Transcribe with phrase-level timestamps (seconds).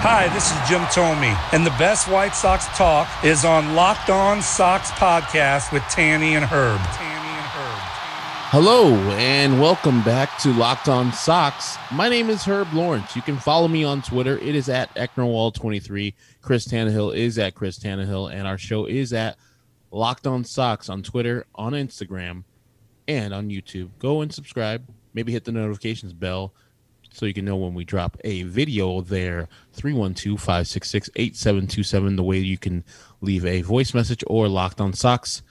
[0.00, 4.40] Hi, this is Jim Thome, and the best White Sox talk is on Locked On
[4.40, 6.78] Sox podcast with Tanny and Herb.
[6.78, 7.78] Tanny and Herb.
[8.52, 11.76] Hello and welcome back to Locked On Sox.
[11.90, 13.16] My name is Herb Lawrence.
[13.16, 14.38] You can follow me on Twitter.
[14.38, 16.14] It is at Ecknerwall23.
[16.42, 19.36] Chris Tannehill is at Chris Tannehill, and our show is at
[19.90, 22.44] Locked On Sox on Twitter, on Instagram,
[23.08, 23.90] and on YouTube.
[23.98, 24.86] Go and subscribe.
[25.12, 26.54] Maybe hit the notifications bell
[27.18, 29.48] so you can know when we drop a video there.
[29.72, 32.16] 312 566 8727.
[32.16, 32.84] The way you can
[33.20, 35.42] leave a voice message or locked on socks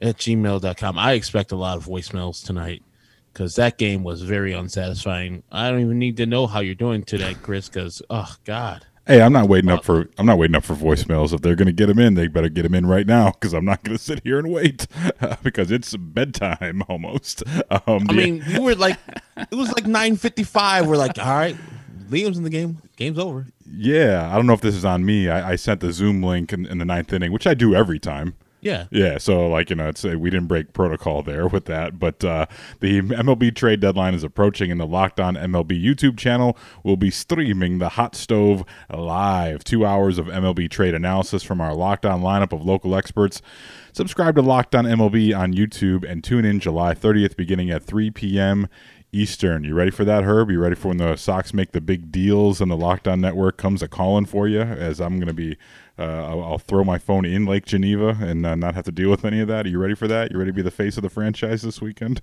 [0.00, 0.98] at gmail.com.
[0.98, 2.82] I expect a lot of voicemails tonight
[3.32, 5.42] because that game was very unsatisfying.
[5.50, 8.86] I don't even need to know how you're doing today, Chris, because, oh, God.
[9.08, 11.32] Hey, I'm not waiting up for I'm not waiting up for voicemails.
[11.32, 13.54] If they're going to get them in, they better get them in right now because
[13.54, 14.86] I'm not going to sit here and wait
[15.42, 17.42] because it's bedtime almost.
[17.70, 18.98] Um, I the- mean, you were like,
[19.36, 20.86] it was like 9.55.
[20.86, 21.56] We're like, all right,
[22.10, 22.78] Liam's in the game.
[22.96, 23.46] Game's over.
[23.70, 25.28] yeah, I don't know if this is on me.
[25.28, 27.98] I, I sent the Zoom link in, in the ninth inning, which I do every
[27.98, 28.34] time.
[28.60, 28.86] Yeah.
[28.90, 32.24] Yeah, so like you know, it's uh, we didn't break protocol there with that, but
[32.24, 32.46] uh,
[32.80, 37.10] the MLB trade deadline is approaching, and the Locked On MLB YouTube channel will be
[37.10, 42.20] streaming the Hot Stove live, two hours of MLB trade analysis from our Locked On
[42.20, 43.40] lineup of local experts.
[43.92, 48.10] Subscribe to Locked On MLB on YouTube and tune in July 30th, beginning at 3
[48.10, 48.68] p.m.
[49.12, 49.64] Eastern.
[49.64, 50.50] You ready for that, Herb?
[50.50, 53.56] You ready for when the Sox make the big deals and the Locked On Network
[53.56, 54.60] comes a calling for you?
[54.60, 55.56] As I'm going to be,
[55.98, 59.10] uh, I'll, I'll throw my phone in Lake Geneva and uh, not have to deal
[59.10, 59.66] with any of that.
[59.66, 60.30] Are you ready for that?
[60.30, 62.20] You ready to be the face of the franchise this weekend?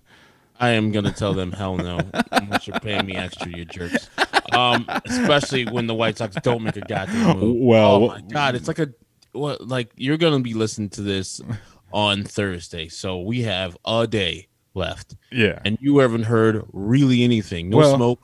[0.59, 1.99] I am gonna tell them hell no
[2.31, 4.09] unless you're paying me extra, you jerks.
[4.53, 7.57] Um, especially when the White Sox don't make a goddamn move.
[7.61, 8.93] Well, oh my god, it's like a
[9.33, 9.67] what?
[9.67, 11.41] Like you're gonna be listening to this
[11.91, 15.59] on Thursday, so we have a day left, Yeah.
[15.65, 17.69] and you haven't heard really anything.
[17.69, 18.19] No Well, smoke.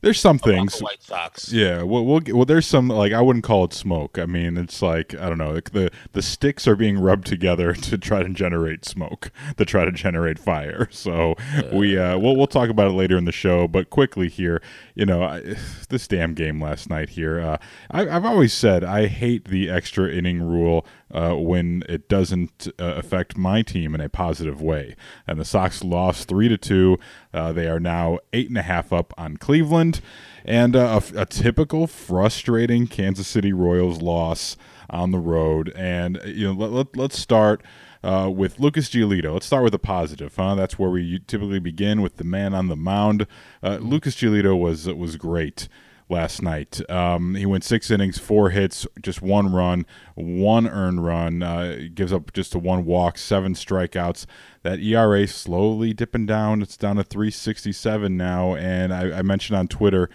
[0.00, 0.80] There's some things.
[0.80, 1.52] White Sox.
[1.52, 4.18] Yeah, well, we'll get- well, there's some like I wouldn't call it smoke.
[4.18, 7.72] I mean, it's like I don't know, like the the sticks are being rubbed together
[7.88, 10.88] to try to generate smoke, to try to generate fire.
[10.90, 11.36] So
[11.72, 13.68] we uh, we'll we'll talk about it later in the show.
[13.68, 14.60] But quickly here,
[14.96, 15.54] you know, I,
[15.88, 17.38] this damn game last night here.
[17.40, 17.58] Uh,
[17.92, 22.84] I, I've always said I hate the extra inning rule uh, when it doesn't uh,
[22.84, 24.96] affect my team in a positive way.
[25.26, 26.98] And the Sox lost three to two.
[27.32, 30.00] Uh, they are now eight and a half up on Cleveland,
[30.44, 34.56] and uh, a, a typical frustrating Kansas City Royals loss
[34.90, 35.72] on the road.
[35.76, 37.62] And uh, you know, let, let, let's start.
[38.04, 40.34] Uh, with Lucas Giolito, let's start with a positive.
[40.34, 40.56] Huh?
[40.56, 43.28] That's where we typically begin with the man on the mound.
[43.62, 45.68] Uh, Lucas Giolito was was great
[46.12, 46.88] last night.
[46.88, 49.84] Um, he went six innings, four hits, just one run,
[50.14, 51.42] one earned run.
[51.42, 54.26] Uh, gives up just a one walk, seven strikeouts.
[54.62, 56.62] That ERA slowly dipping down.
[56.62, 58.54] It's down to 367 now.
[58.54, 60.08] And I, I mentioned on Twitter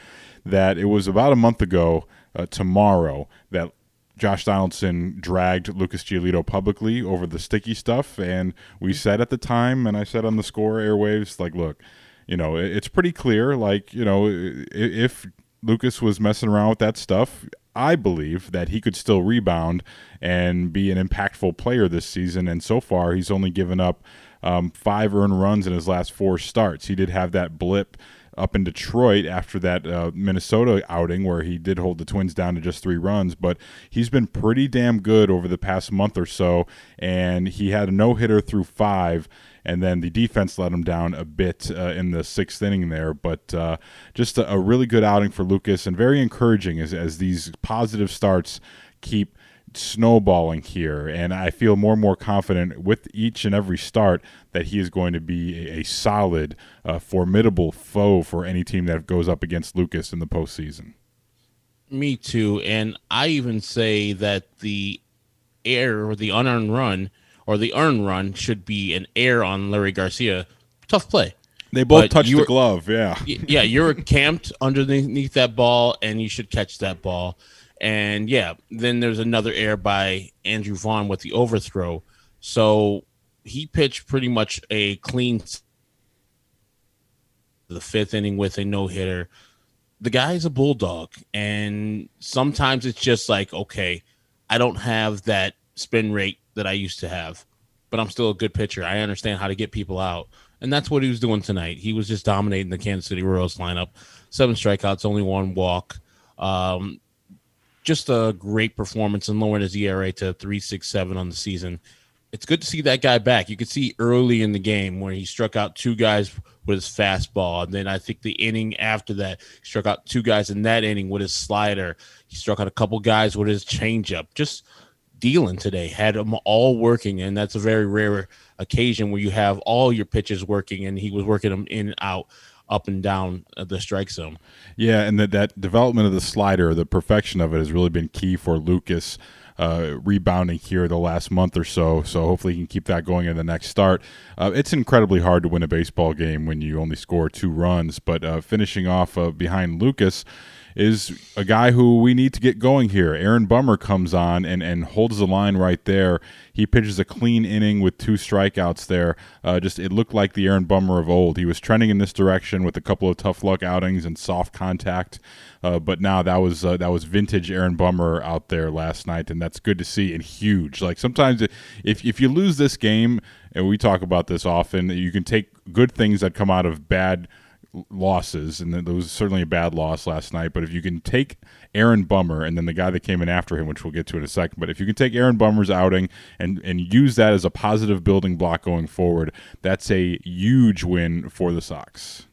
[0.45, 3.71] that it was about a month ago uh, tomorrow that
[4.17, 9.37] Josh Donaldson dragged Lucas Giolito publicly over the sticky stuff, and we said at the
[9.37, 11.81] time, and I said on the score airwaves, like, look,
[12.25, 15.27] you know, it's pretty clear, like, you know, if
[15.67, 17.45] Lucas was messing around with that stuff,
[17.75, 19.83] I believe that he could still rebound
[20.21, 22.47] and be an impactful player this season.
[22.47, 24.03] And so far, he's only given up
[24.41, 26.87] um, five earned runs in his last four starts.
[26.87, 27.97] He did have that blip
[28.37, 32.55] up in Detroit after that uh, Minnesota outing where he did hold the Twins down
[32.55, 33.57] to just three runs, but
[33.89, 36.65] he's been pretty damn good over the past month or so.
[36.99, 39.27] And he had a no hitter through five,
[39.65, 43.13] and then the defense let him down a bit uh, in the sixth inning there.
[43.13, 43.77] But uh,
[44.13, 48.11] just a, a really good outing for Lucas and very encouraging as, as these positive
[48.11, 48.59] starts
[49.01, 49.36] keep
[49.73, 54.21] snowballing here and i feel more and more confident with each and every start
[54.51, 56.55] that he is going to be a, a solid
[56.85, 60.93] uh, formidable foe for any team that goes up against lucas in the postseason
[61.89, 62.59] Me too.
[62.61, 64.99] And I even say that the
[65.63, 67.09] air or the unearned run
[67.45, 70.47] or the earned run should be an air on Leury Garcia.
[70.89, 71.35] Tough play.
[71.71, 76.27] they both But touched the glove yeah yeah, you're camped underneath that ball, and you
[76.29, 77.37] should catch that ball.
[77.79, 82.03] And yeah, then there's another air by Andrew Vaughn with the overthrow.
[82.39, 83.03] So
[83.43, 85.43] he pitched pretty much a clean
[87.67, 89.29] the fifth inning with a no hitter.
[89.99, 94.03] the guy's a bulldog, and sometimes it's just like, okay,
[94.49, 97.45] I don't have that spin rate that I used to have,
[97.89, 98.83] but I'm still a good pitcher.
[98.83, 100.27] I understand how to get people out.
[100.61, 101.77] And that's what he was doing tonight.
[101.77, 103.89] He was just dominating the Kansas City Royals lineup.
[104.29, 105.99] Seven strikeouts, only one walk.
[106.37, 106.99] Um,
[107.87, 111.79] just a great performance and lowering his ERA to 367 on the season.
[112.33, 113.47] It's good to see that guy back.
[113.47, 116.85] You could see early in the game where he struck out two guys with his
[116.85, 117.63] fastball.
[117.63, 120.83] And then I think the inning after that, he struck out two guys in that
[120.83, 121.95] inning with his slider.
[122.27, 124.27] He struck out a couple guys with his changeup.
[124.35, 124.65] Just
[125.19, 127.21] dealing today, had them all working.
[127.21, 128.27] And that's a very rare
[128.59, 131.95] occasion where you have all your pitches working and he was working them in and
[132.01, 132.27] out
[132.69, 134.37] up and down the strike zone.
[134.75, 138.09] Yeah, and that that development of the slider, the perfection of it, has really been
[138.09, 139.17] key for Lucas.
[139.59, 143.25] Uh, rebounding here the last month or so, so hopefully he can keep that going
[143.25, 144.03] in the next start.
[144.37, 147.97] Uh, it's incredibly hard to win a baseball game when you only score two runs,
[147.97, 150.23] but uh, finishing off uh, behind Lucas
[150.77, 153.15] is a guy who we need to get going here.
[153.15, 156.19] Aaron Bummer comes on and, and holds the line right there.
[156.53, 159.15] He pitches a clean inning with two strikeouts there.
[159.43, 161.37] Uh, just it looked like the Aaron Bummer of old.
[161.37, 164.53] He was trending in this direction with a couple of tough luck outings and soft
[164.53, 165.19] contact.
[165.63, 169.31] Uh, but now that was uh, that was vintage Aaron Bummer out there last night,
[169.31, 170.79] and that's good to see and huge.
[170.79, 173.19] Like sometimes if if you lose this game,
[173.53, 176.87] and we talk about this often, you can take good things that come out of
[176.87, 177.27] bad
[177.89, 180.53] losses, and there was certainly a bad loss last night.
[180.53, 181.37] But if you can take
[181.73, 184.17] Aaron Bummer and then the guy that came in after him, which we'll get to
[184.17, 186.09] in a second, but if you can take Aaron Bummer's outing
[186.39, 189.31] and and use that as a positive building block going forward,
[189.61, 192.27] that's a huge win for the Sox.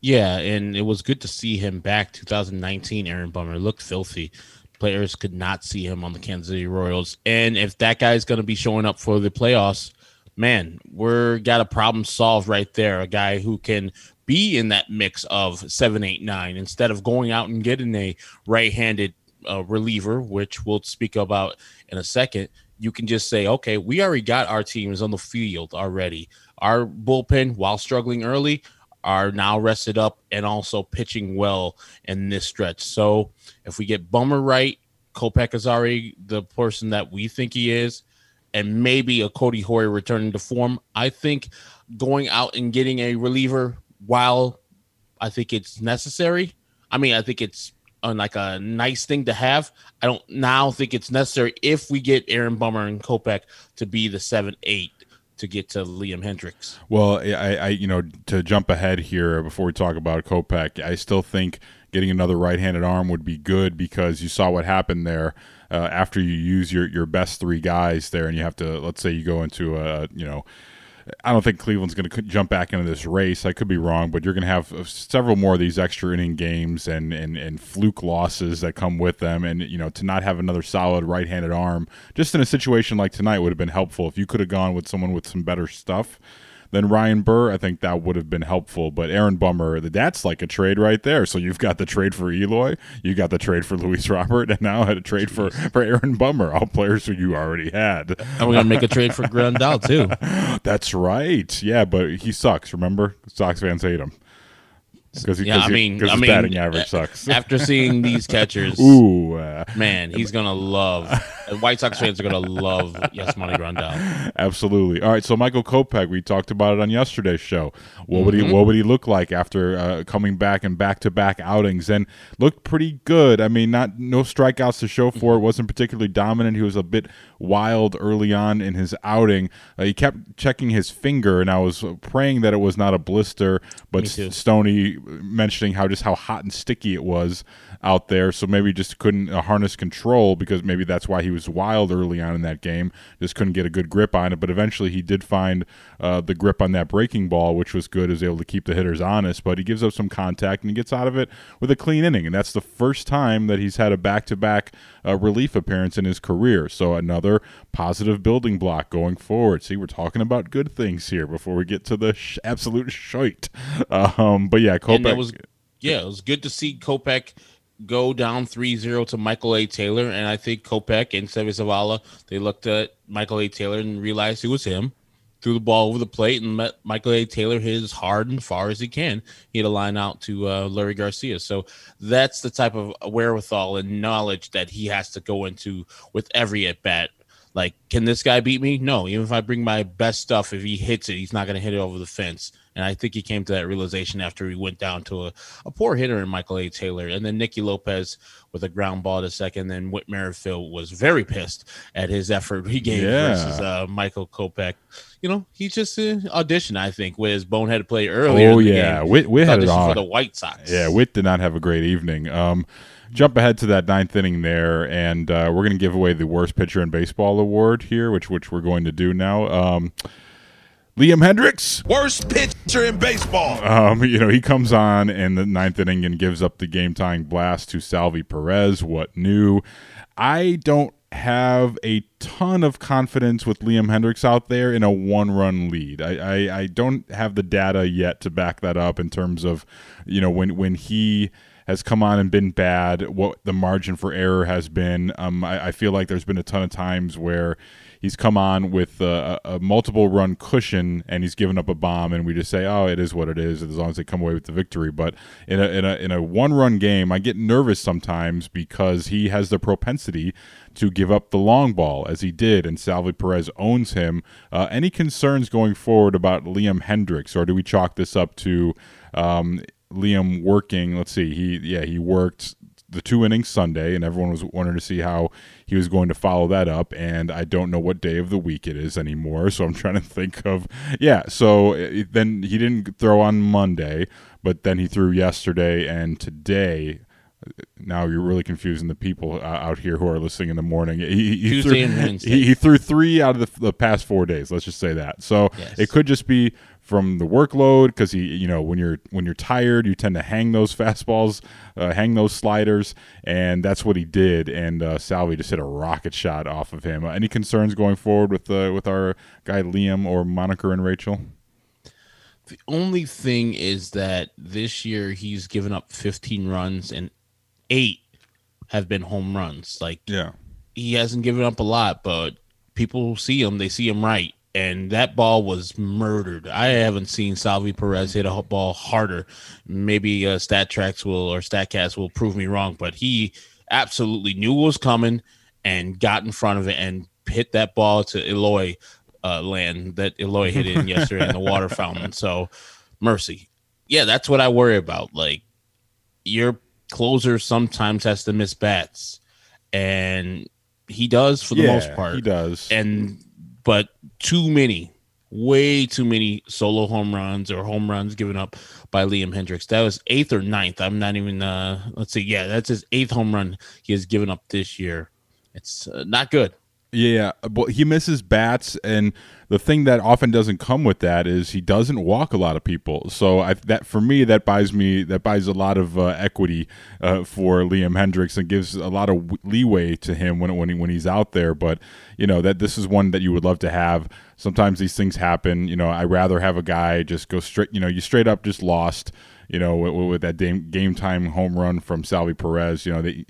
[0.00, 2.12] Yeah, and it was good to see him back.
[2.12, 4.30] 2019, Aaron Bummer looked filthy.
[4.78, 8.40] Players could not see him on the Kansas City Royals, and if that guy's going
[8.40, 9.92] to be showing up for the playoffs,
[10.36, 13.00] man, we're got a problem solved right there.
[13.00, 13.90] A guy who can
[14.26, 18.16] be in that mix of seven, eight, nine instead of going out and getting a
[18.46, 19.14] right-handed
[19.48, 21.56] uh, reliever, which we'll speak about
[21.88, 22.48] in a second.
[22.78, 26.28] You can just say, okay, we already got our teams on the field already.
[26.58, 28.62] Our bullpen, while struggling early,
[29.04, 32.82] are now rested up and also pitching well in this stretch.
[32.82, 33.30] So
[33.64, 34.78] if we get Bummer right,
[35.14, 38.02] Kopech is already the person that we think he is,
[38.52, 40.80] and maybe a Codi Heuer returning to form.
[40.94, 41.50] I think
[41.96, 44.60] going out and getting a reliever while
[45.20, 46.54] I think it's necessary,
[46.90, 47.72] I mean, I think it's
[48.02, 49.70] uh, like a nice thing to have.
[50.02, 53.42] I don't now think it's necessary if we get Aaron Bummer and Kopech
[53.76, 54.92] to be the seven eight
[55.38, 56.78] to get to Liam Hendriks.
[56.88, 60.94] Well, I, I, you know, to jump ahead here before we talk about Kopech, I
[60.94, 61.58] still think
[61.92, 65.34] getting another right-handed arm would be good because you saw what happened there
[65.70, 69.00] uh, after you use your your best three guys there, and you have to let's
[69.00, 70.44] say you go into a you know
[71.22, 73.46] I don't think Cleveland's going to jump back into this race.
[73.46, 76.12] I could be wrong, but you're going to have uh, several more of these extra
[76.12, 79.44] inning games and, and, and fluke losses that come with them.
[79.44, 82.96] And, you know, to not have another solid right handed arm, just in a situation
[82.96, 84.08] like tonight, would have been helpful.
[84.08, 86.18] If you could have gone with someone with some better stuff,
[86.70, 88.90] than Ryan Burr, I think that would have been helpful.
[88.90, 91.26] But Aaron Bummer, that's like a trade right there.
[91.26, 94.60] So you've got the trade for Eloy, you got the trade for Luis Robert, and
[94.60, 98.20] now had a trade for, for Aaron Bummer, all players who you already had.
[98.38, 100.60] And we're gonna make a trade for Grandal too.
[100.62, 101.62] That's right.
[101.62, 102.72] Yeah, but he sucks.
[102.72, 104.12] Remember, Sox fans hate him
[105.20, 107.28] because yeah, I mean, I mean, batting average sucks.
[107.36, 111.10] After seeing these catchers, ooh, uh, man, he's gonna love.
[111.60, 114.32] White Sox fans are gonna love Yasmani Grandal.
[114.36, 115.00] Absolutely.
[115.00, 117.72] All right, so Michael Kopech, we talked about it on yesterday's show.
[118.06, 118.46] What would mm-hmm.
[118.48, 121.88] he What would he look like after uh, coming back and back to back outings?
[121.88, 122.06] And
[122.38, 123.40] looked pretty good.
[123.40, 125.38] I mean, not no strikeouts to show for it.
[125.38, 126.56] wasn't particularly dominant.
[126.56, 127.06] He was a bit
[127.38, 129.50] wild early on in his outing.
[129.78, 132.98] Uh, he kept checking his finger, and I was praying that it was not a
[132.98, 133.60] blister.
[133.90, 137.44] But Stony mentioning how just how hot and sticky it was
[137.82, 138.32] out there.
[138.32, 142.20] So maybe just couldn't uh, harness control because maybe that's why he was wild early
[142.20, 142.92] on in that game.
[143.20, 144.40] Just couldn't get a good grip on it.
[144.40, 145.64] But eventually he did find
[146.00, 148.10] uh, the grip on that breaking ball, which was good.
[148.10, 149.44] Is able to keep the hitters honest.
[149.44, 151.28] But he gives up some contact and he gets out of it
[151.60, 152.26] with a clean inning.
[152.26, 154.72] And that's the first time that he's had a back to back
[155.04, 156.68] relief appearance in his career.
[156.68, 157.40] So another
[157.72, 159.62] positive building block going forward.
[159.62, 163.48] See, we're talking about good things here before we get to the sh- absolute shite.
[164.16, 165.16] Um, but yeah, Kopech.
[165.16, 165.32] Was,
[165.80, 167.32] yeah, it was good to see Kopech
[167.84, 169.66] go down 3-0 to Michael A.
[169.66, 173.48] Taylor, and I think Kopech and Seby Zavala, they looked at Michael A.
[173.48, 174.92] Taylor and realized it was him.
[175.42, 177.24] Threw the ball over the plate and met Michael A.
[177.26, 179.22] Taylor hit as hard and far as he can.
[179.52, 181.38] He had a line out to uh, Leury Garcia.
[181.38, 181.66] So
[182.00, 186.66] that's the type of wherewithal and knowledge that he has to go into with every
[186.66, 187.10] at bat.
[187.52, 188.78] Like, can this guy beat me?
[188.78, 189.06] No.
[189.06, 191.60] Even if I bring my best stuff, if he hits it, he's not going to
[191.60, 194.54] hit it over the fence And I think he came to that realization after he
[194.54, 195.32] went down to a,
[195.64, 196.68] a poor hitter in Michael A.
[196.68, 197.08] Taylor.
[197.08, 198.18] And then Nicky Lopez
[198.52, 199.66] with a ground ball to second.
[199.68, 203.28] Then Whit Merrifield was very pissed at his effort he gave Yeah.
[203.34, 204.74] versus uh, Michael Kopech.
[205.22, 208.50] You know, he just uh, auditioned, I think, with his bonehead play earlier.
[208.50, 209.08] Oh in the yeah, game.
[209.08, 209.90] Whit, Whit had it on.
[209.90, 210.70] for the White Sox.
[210.70, 212.28] Yeah, Whit did not have a great evening.
[212.28, 212.66] Um,
[213.10, 216.26] jump ahead to that ninth inning there, and uh, we're going to give away the
[216.26, 219.48] worst pitcher in baseball award here, which which we're going to do now.
[219.48, 219.92] Um,
[220.96, 221.86] Liam Hendriks.
[221.86, 223.62] Worst pitcher in baseball.
[223.62, 226.94] Um, you know, he comes on in the ninth inning and gives up the game
[226.94, 228.82] tying blast to Salvy Perez.
[228.82, 229.60] What new?
[230.16, 235.30] I don't have a ton of confidence with Liam Hendriks out there in a one
[235.30, 236.00] run lead.
[236.00, 236.14] I,
[236.46, 239.66] I, I don't have the data yet to back that up in terms of,
[240.06, 241.30] you know, when when he
[241.66, 245.12] has come on and been bad, what the margin for error has been.
[245.18, 247.58] Um, I, I feel like there's been a ton of times where
[248.06, 252.12] he's come on with a, a multiple run cushion and he's given up a bomb,
[252.12, 254.20] and we just say, "Oh, it is what it is," as long as they come
[254.20, 254.92] away with the victory.
[254.92, 255.16] But
[255.48, 259.28] in a in a in a one run game, I get nervous sometimes because he
[259.30, 260.32] has the propensity
[260.74, 264.22] to give up the long ball as he did, and Salvy Perez owns him.
[264.52, 268.72] Uh, any concerns going forward about Liam Hendriks, or do we chalk this up to?
[269.14, 270.96] Um, Liam working.
[270.96, 271.34] Let's see.
[271.34, 272.54] He yeah he worked
[272.88, 275.30] the two innings Sunday, and everyone was wanting to see how
[275.64, 276.92] he was going to follow that up.
[276.96, 279.94] And I don't know what day of the week it is anymore, so I'm trying
[279.94, 280.66] to think of
[281.00, 281.24] yeah.
[281.28, 284.06] So uh, then he didn't throw on Monday,
[284.42, 287.00] but then he threw yesterday and today.
[287.78, 290.98] Now you're really confusing the people uh, out here who are listening in the morning.
[291.00, 292.30] He, he Tuesday threw, and Wednesday.
[292.30, 294.50] He, he threw three out of the, the past four days.
[294.50, 295.22] Let's just say that.
[295.22, 295.78] So Yes.
[295.78, 299.34] it could just be from the workload because he, you know, when you're when you're
[299.34, 301.42] tired, you tend to hang those fastballs,
[301.76, 304.48] uh, hang those sliders, and that's what he did.
[304.48, 307.04] And uh, Salvy just hit a rocket shot off of him.
[307.04, 311.20] Uh, any concerns going forward with uh, with our guy Liam or Monica and Rachel?
[312.46, 317.10] The only thing is that this year he's given up 15 runs and
[317.70, 318.00] eight
[318.68, 319.78] have been home runs.
[319.80, 320.32] Like Yeah.
[320.74, 322.36] he hasn't given up a lot, but
[322.74, 324.32] people see him, they see him right.
[324.54, 326.48] And that ball was murdered.
[326.48, 329.26] I haven't seen Salvy Perez hit a ball harder.
[329.66, 333.34] Maybe uh, Stat Tracks will or Statcast will prove me wrong, but he
[333.70, 335.20] absolutely knew what was coming
[335.62, 338.76] and got in front of it and hit that ball to Eloy
[339.22, 342.12] uh, land that Eloy hit in yesterday in the water fountain.
[342.12, 342.48] So,
[343.00, 343.50] mercy.
[343.88, 345.12] Yeah, that's what I worry about.
[345.12, 345.42] Like,
[346.24, 346.58] your
[346.90, 349.20] closer sometimes has to miss bats,
[349.72, 350.48] and
[350.88, 352.14] he does for the Yeah, most part.
[352.14, 352.68] he does.
[352.70, 353.18] and
[353.64, 353.88] but
[354.20, 354.92] too many,
[355.30, 358.54] way too many solo home runs or home runs given up
[358.92, 359.66] by Liam Hendriks.
[359.66, 360.80] That was eighth or ninth.
[360.80, 361.42] I'm not even.
[361.42, 362.20] uh Let's see.
[362.22, 365.10] Yeah, that's his eighth home run he has given up this year.
[365.54, 366.52] It's uh, not good.
[366.96, 369.12] Yeah, but he misses bats, and
[369.50, 372.64] the thing that often doesn't come with that is he doesn't walk a lot of
[372.64, 373.10] people.
[373.10, 376.66] So I, that for me, that buys me that buys a lot of uh, equity
[377.02, 380.74] uh, for Liam Hendriks and gives a lot of leeway to him when when he,
[380.74, 381.54] when he's out there.
[381.54, 381.80] But
[382.16, 384.08] you know that this is one that you would love to have.
[384.36, 385.68] Sometimes these things happen.
[385.68, 387.68] You know, I rather have a guy just go straight.
[387.72, 389.12] You know, you straight up just lost
[389.48, 393.02] you know, with, with that game, game time home run from Salvy Perez, you know,
[393.02, 393.26] they,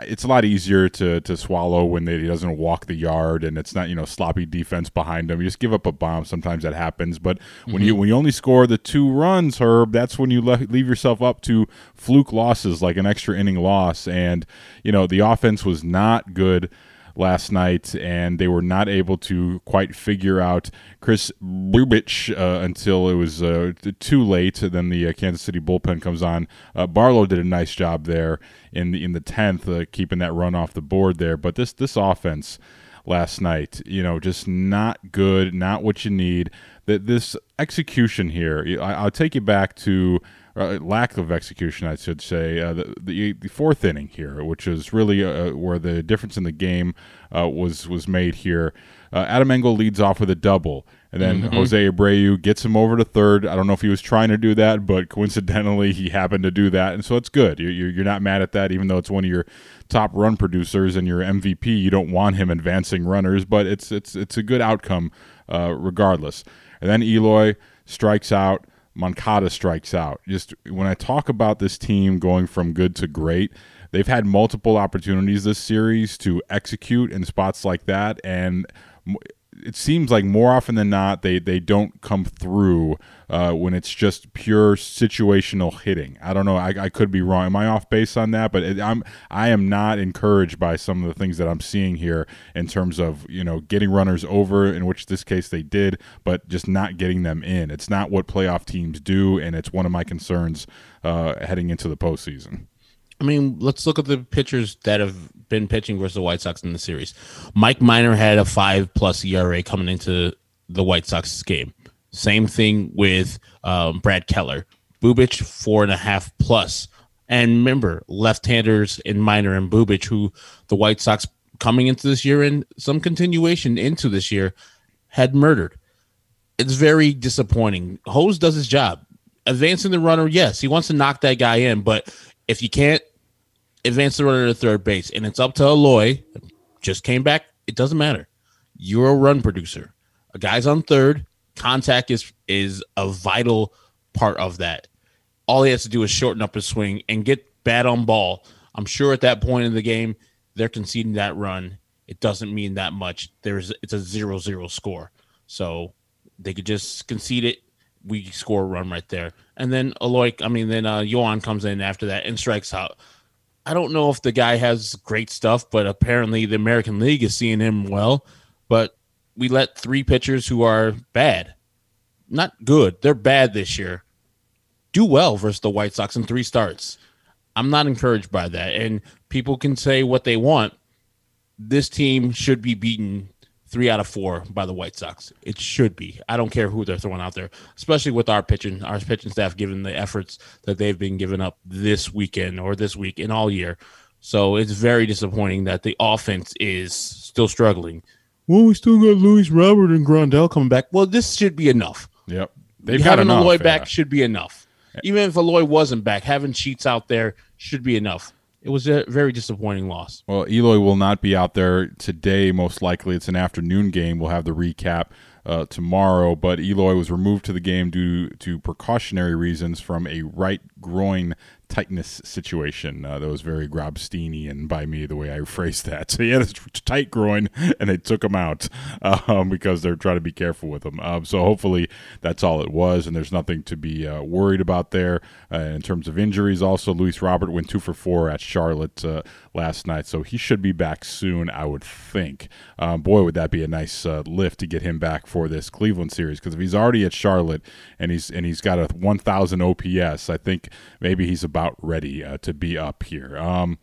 [0.00, 3.58] it's a lot easier to to swallow when they, he doesn't walk the yard and
[3.58, 5.40] it's not you know sloppy defense behind him.
[5.40, 6.24] You just give up a bomb.
[6.24, 8.00] Sometimes that happens, but when you mm-hmm.
[8.00, 11.42] when you only score the two runs, Herb, that's when you le- leave yourself up
[11.42, 14.08] to fluke losses like an extra inning loss.
[14.08, 14.46] And
[14.82, 16.70] you know the offense was not good
[17.16, 23.08] last night, and they were not able to quite figure out Kris Bubic uh, until
[23.08, 24.56] it was uh, too late.
[24.56, 26.48] Then the uh, Kansas City bullpen comes on.
[26.74, 28.38] Uh, Barlow did a nice job there
[28.72, 31.36] in the in the tenth, uh, keeping that run off the board there.
[31.36, 32.58] But this this offense
[33.06, 36.50] last night, you know, just not good, not what you need.
[36.86, 40.20] That this execution here, I, I'll take you back to
[40.56, 44.66] uh, lack of execution, I should say, uh, the, the the fourth inning here, which
[44.68, 46.94] is really uh, where the difference in the game
[47.34, 48.72] uh, was was made here.
[49.12, 52.96] Uh, Adam Engel leads off with a double, and then Jose Abreu gets him over
[52.96, 53.46] to third.
[53.46, 56.50] I don't know if he was trying to do that, but coincidentally, he happened to
[56.50, 57.58] do that, and so it's good.
[57.58, 59.46] You're, you're you're not mad at that, even though it's one of your
[59.88, 61.66] top run producers and your MVP.
[61.66, 65.10] You don't want him advancing runners, but it's it's it's a good outcome
[65.48, 66.44] uh, regardless.
[66.80, 67.56] And then Eloy
[67.86, 68.66] strikes out.
[68.94, 70.20] Moncada strikes out.
[70.28, 73.52] Just when I talk about this team going from good to great,
[73.90, 78.66] they've had multiple opportunities this series to execute in spots like that, and
[79.64, 82.96] it seems like more often than not they they don't come through
[83.30, 86.18] uh, when it's just pure situational hitting.
[86.22, 86.56] I don't know.
[86.56, 87.46] I, I could be wrong.
[87.46, 88.52] Am I off base on that?
[88.52, 91.96] But it, I'm I am not encouraged by some of the things that I'm seeing
[91.96, 95.98] here in terms of you know getting runners over, in which this case they did,
[96.22, 97.70] but just not getting them in.
[97.70, 100.66] It's not what playoff teams do, and it's one of my concerns
[101.02, 102.66] uh, heading into the postseason.
[103.20, 106.62] I mean, let's look at the pitchers that have been pitching versus the White Sox
[106.62, 107.14] in the series.
[107.54, 110.32] Mike Minor had a five plus ERA coming into
[110.68, 111.72] the White Sox game.
[112.10, 114.66] Same thing with um, Brad Keller.
[115.02, 116.88] Bubic, four and a half plus.
[117.28, 120.32] And remember, left-handers in Minor and Bubic, who
[120.68, 121.26] the White Sox
[121.58, 124.54] coming into this year and some continuation into this year
[125.08, 125.78] had murdered.
[126.58, 127.98] It's very disappointing.
[128.06, 129.04] Hose does his job.
[129.46, 132.14] Advancing the runner, yes, he wants to knock that guy in, but
[132.48, 133.02] if you can't
[133.84, 136.22] advance the runner to third base and it's up to Eloy,
[136.80, 138.28] just came back, it doesn't matter.
[138.76, 139.94] You're a run producer.
[140.34, 143.72] A guy's on third, contact is is a vital
[144.12, 144.88] part of that.
[145.46, 148.44] All he has to do is shorten up his swing and get bad on ball.
[148.74, 150.16] I'm sure at that point in the game,
[150.54, 151.78] they're conceding that run.
[152.06, 153.30] It doesn't mean that much.
[153.42, 155.10] There's it's a zero zero score.
[155.46, 155.94] So
[156.38, 157.58] they could just concede it.
[158.04, 159.32] We score a run right there.
[159.56, 162.98] And then Eloy, I mean, then uh Yoan comes in after that and strikes out.
[163.66, 167.36] I don't know if the guy has great stuff, but apparently the American League is
[167.36, 168.26] seeing him well.
[168.68, 168.96] But
[169.36, 171.54] we let three pitchers who are bad,
[172.28, 174.04] not good, they're bad this year,
[174.92, 176.98] do well versus the White Sox in three starts.
[177.56, 178.74] I'm not encouraged by that.
[178.74, 180.74] And people can say what they want.
[181.58, 183.28] This team should be beaten
[183.74, 185.32] three out of four by the White Sox.
[185.42, 186.20] It should be.
[186.28, 189.56] I don't care who they're throwing out there, especially with our pitching, our pitching staff,
[189.56, 193.50] given the efforts that they've been giving up this weekend or this week and all
[193.50, 193.76] year.
[194.20, 198.04] So it's very disappointing that the offense is still struggling.
[198.46, 200.86] Well, we still got Luis Robert and Grandal coming back.
[200.92, 202.08] Well, this should be enough.
[202.28, 203.42] Yep, they've got having enough.
[203.42, 203.58] Eloy yeah.
[203.58, 204.68] back should be enough.
[205.02, 208.32] Even if Eloy wasn't back, having Sheets out there should be enough.
[208.64, 210.24] It was a very disappointing loss.
[210.26, 212.50] Well, Eloy will not be out there today.
[212.50, 214.18] Most likely, it's an afternoon game.
[214.18, 215.08] We'll have the recap
[215.44, 216.34] uh, tomorrow.
[216.34, 221.34] But Eloy was removed to the game due to precautionary reasons from a right groin
[221.68, 223.04] tightness situation.
[223.04, 226.10] Uh, that was very Grobsteinian by me, the way I phrased that.
[226.10, 226.46] So he had a
[226.84, 227.48] tight groin,
[227.80, 228.68] and they took him out
[229.02, 231.00] um, because they're trying to be careful with him.
[231.00, 231.88] Um, so hopefully
[232.20, 235.20] that's all it was, and there's nothing to be uh, worried about there.
[235.52, 239.22] Uh, in terms of injuries, also, Luis Robert went two for four at Charlotte uh,
[239.52, 242.48] last night, so he should be back soon, I would think.
[242.78, 245.70] Um, boy, would that be a nice uh, lift to get him back for this
[245.70, 247.62] Cleveland series, because if he's already at Charlotte
[247.98, 250.68] and he's and he's got a 1,000 OPS, I think
[251.00, 253.38] maybe he's about ready uh, to be up here.
[253.38, 253.78] Um,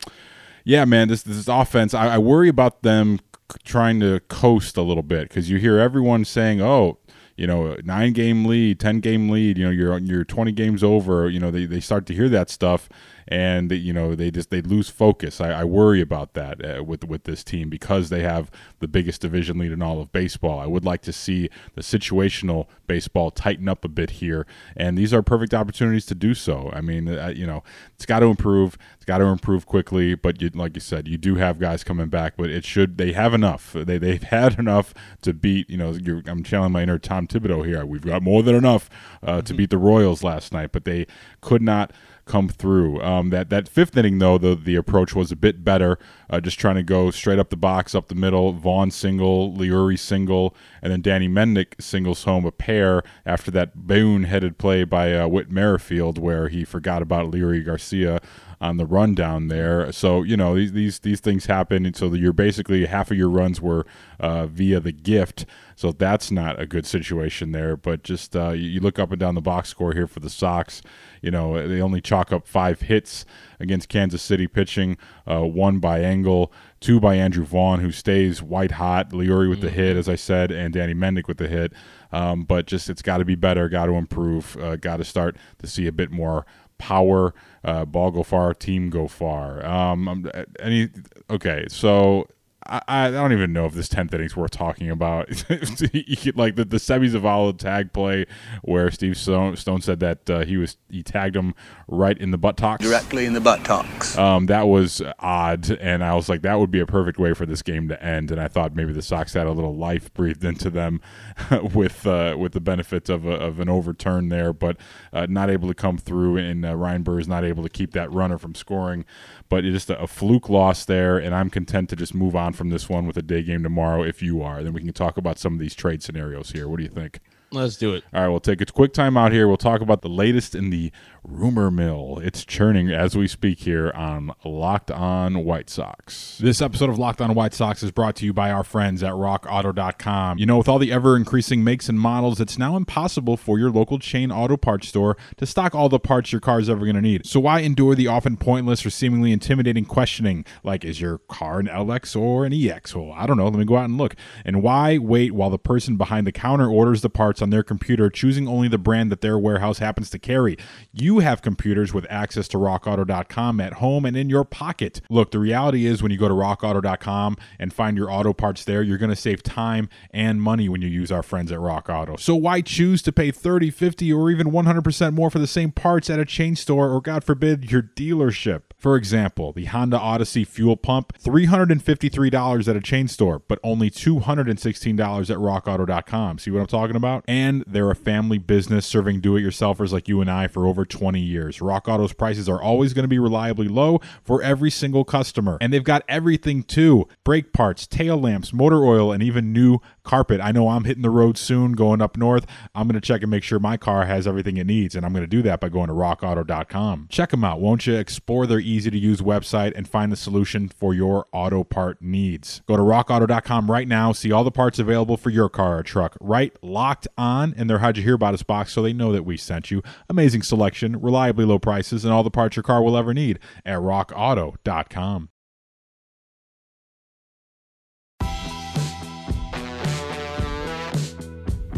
[0.66, 1.94] yeah, man, this this offense.
[1.94, 3.20] I, I worry about them
[3.52, 6.98] c- trying to coast a little bit because you hear everyone saying, "Oh,
[7.38, 9.58] you know, nine game lead, ten game lead.
[9.58, 11.30] You know, you're you're 20 games over.
[11.30, 12.90] You know, they, they start to hear that stuff,
[13.28, 15.42] and you know they just they lose focus.
[15.42, 19.22] I, I worry about that uh, with with this team because they have the biggest
[19.22, 20.60] division lead in all of baseball.
[20.60, 25.14] I would like to see the situational baseball tighten up a bit here, and these
[25.14, 26.70] are perfect opportunities to do so.
[26.74, 27.64] I mean, uh, you know,
[27.96, 28.78] it's got to improve.
[28.96, 30.16] It's got to improve quickly.
[30.16, 33.14] But you, like you said, you do have guys coming back, but it should they
[33.14, 33.74] have enough.
[33.74, 35.70] They they've had enough to beat.
[35.70, 37.86] You know, you're, I'm channeling my inner Tom Thibodeau here.
[37.86, 38.90] We've got more than enough
[39.24, 41.08] uh, to beat the Royals last night, but they
[41.42, 41.92] could not
[42.26, 43.02] come through.
[43.02, 45.98] Um, that that fifth inning though, the the approach was a bit better.
[46.30, 48.54] Uh, just trying to go straight up the box, up the middle.
[48.54, 54.24] Vaughn single, Leury single, and then Danny Mendick singles home a pair after that Boone
[54.24, 58.22] headed play by uh, Whit Merrifield, where he forgot about Leury Garcia
[58.62, 59.92] on the run down there.
[59.92, 63.30] So you know these these these things happen, and so you're basically half of your
[63.30, 63.86] runs were
[64.20, 65.46] uh, via the gift.
[65.76, 67.76] So that's not a good situation there.
[67.76, 70.30] But just uh, you, you look up and down the box score here for the
[70.30, 70.84] Sox.
[71.22, 73.26] You know they only chalk up five hits
[73.60, 74.96] against Kansas City pitching,
[75.30, 79.10] uh, one by Engel, two by Andrew Vaughn, who stays white hot.
[79.10, 81.74] Leury with the hit, as I said, and Danny Mendick with the hit.
[82.12, 85.38] Um, but just it's got to be better, got to improve, uh, got to start
[85.60, 86.46] to see a bit more
[86.78, 87.34] power.
[87.64, 89.64] Uh, ball go far, team go far.
[89.66, 90.90] Um, um, any
[91.30, 92.28] okay, so
[92.68, 95.30] I, I don't even know if this tenth inning's worth talking about.
[95.50, 98.26] You could- like the the Seby Zavala tag play
[98.64, 101.54] where Steve Stone, Stone said that uh, he was he tagged him
[101.88, 102.84] right in the buttocks.
[102.86, 104.18] directly in the buttocks.
[104.18, 107.46] Um, that was odd, and I was like, that would be a perfect way for
[107.46, 108.32] this game to end.
[108.32, 111.02] And I thought maybe the Sox had a little life breathed into them
[111.74, 114.78] with uh, with the benefits of, a, of an overturn there, but
[115.12, 116.38] uh, not able to come through.
[116.38, 119.06] And uh, Ryan Burr is not able to keep that runner from scoring.
[119.50, 122.51] But it's just a, a fluke loss there, and I'm content to just move on
[122.54, 124.64] from this one with a day game tomorrow if you are.
[124.64, 126.68] Then we can talk about some of these trade scenarios here.
[126.68, 127.20] What do you think?
[127.54, 128.04] Let's do it.
[128.14, 129.48] All right, we'll take a quick time out here.
[129.48, 130.92] We'll talk about the latest in the
[131.24, 132.20] rumor mill.
[132.24, 136.38] It's churning as we speak here on Locked On White Sox.
[136.40, 139.12] This episode of Locked On White Sox is brought to you by our friends at
[139.12, 140.40] rockauto.com.
[140.40, 143.70] You know, with all the ever increasing makes and models, it's now impossible for your
[143.70, 146.96] local chain auto parts store to stock all the parts your car is ever going
[146.96, 147.26] to need.
[147.28, 151.68] So why endure the often pointless or seemingly intimidating questioning like, is your car an
[151.68, 152.96] LX or an EX?
[152.96, 153.46] Well, I don't know.
[153.46, 154.16] Let me go out and look.
[154.44, 158.10] And why wait while the person behind the counter orders the parts on their computer,
[158.10, 160.58] choosing only the brand that their warehouse happens to carry?
[161.12, 165.02] You have computers with access to rockauto.com at home and in your pocket.
[165.10, 168.82] Look, the reality is when you go to rockauto.com and find your auto parts there,
[168.82, 172.16] you're going to save time and money when you use our friends at Rock Auto.
[172.16, 176.10] So why choose to pay 30, 50, or even 100% more for the same parts
[176.10, 178.71] at a chain store or, God forbid, your dealership?
[178.82, 184.50] For example, the Honda Odyssey fuel pump, $353 at a chain store, but only $216
[184.50, 186.40] at rockauto.com.
[186.40, 187.24] See what I'm talking about?
[187.28, 190.84] And they're a family business serving do it yourselfers like you and I for over
[190.84, 191.62] 20 years.
[191.62, 195.60] Rock Auto's prices are always going to be reliably low for every single customer.
[195.62, 200.42] And they've got everything too brake parts, tail lamps, motor oil, and even new carpet.
[200.42, 202.46] I know I'm hitting the road soon going up north.
[202.74, 204.96] I'm going to check and make sure my car has everything it needs.
[204.96, 207.08] And I'm going to do that by going to rockauto.com.
[207.10, 207.96] Check them out, won't you?
[207.96, 212.62] Explore their easy to use website and find the solution for your auto part needs.
[212.68, 214.12] Go to rockauto.com right now.
[214.12, 216.18] See all the parts available for your car or truck.
[216.20, 219.24] Right locked on in their How'd You Hear About Us box so they know that
[219.24, 219.82] we sent you.
[220.10, 223.80] Amazing selection, reliably low prices, and all the parts your car will ever need at
[223.80, 225.31] rockauto.com.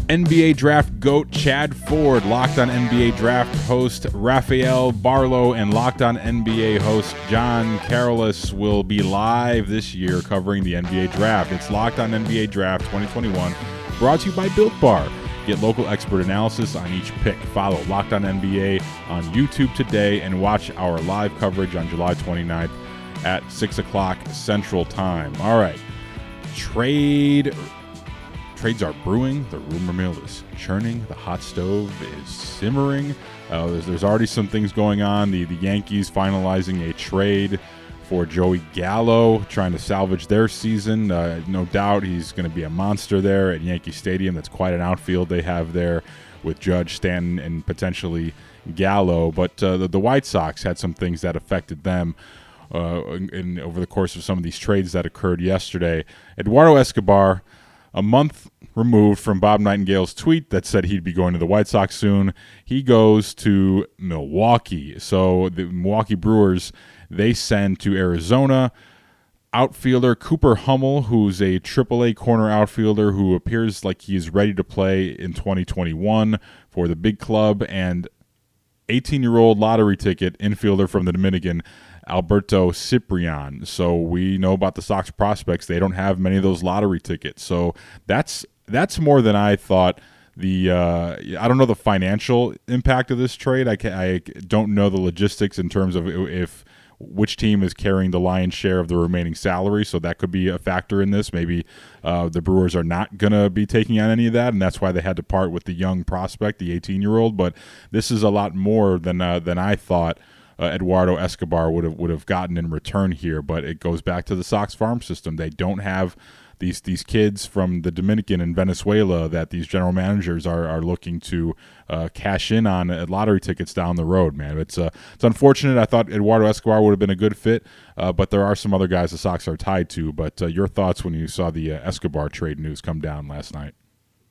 [0.08, 6.18] NBA draft goat Chad Ford, Locked on NBA draft host Rafael Barlowe, and Locked on
[6.18, 11.52] NBA host John Carolus will be live this year covering the NBA draft.
[11.52, 13.54] It's Locked on NBA Draft 2021,
[13.98, 15.08] brought to you by Built Bar.
[15.46, 17.38] Get local expert analysis on each pick.
[17.54, 22.70] Follow Locked on NBA on YouTube today and watch our live coverage on July 29th
[23.24, 25.34] at 6 o'clock Central Time.
[25.40, 25.80] All right.
[26.54, 27.54] Trade
[28.64, 29.46] trades are brewing.
[29.50, 31.04] The rumor mill is churning.
[31.08, 33.14] The hot stove is simmering.
[33.50, 35.30] Uh, there's, there's already some things going on.
[35.30, 37.60] The, the Yankees finalizing a trade
[38.04, 41.10] for Joey Gallo, trying to salvage their season.
[41.10, 44.34] Uh, no doubt he's going to be a monster there at Yankee Stadium.
[44.34, 46.02] That's quite an outfield they have there
[46.42, 48.32] with Judge, Stanton, and potentially
[48.74, 49.30] Gallo.
[49.30, 52.16] But uh, the, the White Sox had some things that affected them.
[52.74, 56.02] Uh, in, in, over the course of some of these trades that occurred yesterday,
[56.38, 57.42] Eduardo Escobar,
[57.94, 61.68] a month removed from Bob Nightingale's tweet that said he'd be going to the White
[61.68, 62.34] Sox soon.
[62.64, 64.98] He goes to Milwaukee.
[64.98, 66.72] So the Milwaukee Brewers
[67.08, 68.72] they send to Arizona
[69.52, 75.06] outfielder Cooper Hummel, who's a AAA corner outfielder who appears like he's ready to play
[75.06, 78.08] in 2021 for the big club, and
[78.88, 81.62] 18 year old lottery ticket infielder from the Dominican.
[82.08, 83.64] Alberto Ciprian.
[83.64, 85.66] So we know about the Sox prospects.
[85.66, 87.42] They don't have many of those lottery tickets.
[87.42, 87.74] So
[88.06, 90.00] that's that's more than I thought.
[90.36, 93.68] The uh, I don't know the financial impact of this trade.
[93.68, 96.64] I, I don't know the logistics in terms of if
[96.98, 99.84] which team is carrying the lion's share of the remaining salary.
[99.84, 101.32] So that could be a factor in this.
[101.32, 101.64] Maybe
[102.02, 104.80] uh, the Brewers are not going to be taking on any of that, and that's
[104.80, 107.36] why they had to part with the young prospect, the 18 year old.
[107.36, 107.54] But
[107.90, 110.18] this is a lot more than uh, than I thought.
[110.58, 114.24] Uh, Eduardo Escobar would have would have gotten in return here, but it goes back
[114.26, 115.36] to the Sox farm system.
[115.36, 116.16] They don't have
[116.58, 121.20] these these kids from the Dominican and Venezuela that these general managers are, are looking
[121.20, 121.54] to
[121.88, 124.36] uh, cash in on lottery tickets down the road.
[124.36, 125.78] Man, it's uh, it's unfortunate.
[125.78, 128.72] I thought Eduardo Escobar would have been a good fit, uh, but there are some
[128.72, 130.12] other guys the Sox are tied to.
[130.12, 133.54] But uh, your thoughts when you saw the uh, Escobar trade news come down last
[133.54, 133.74] night?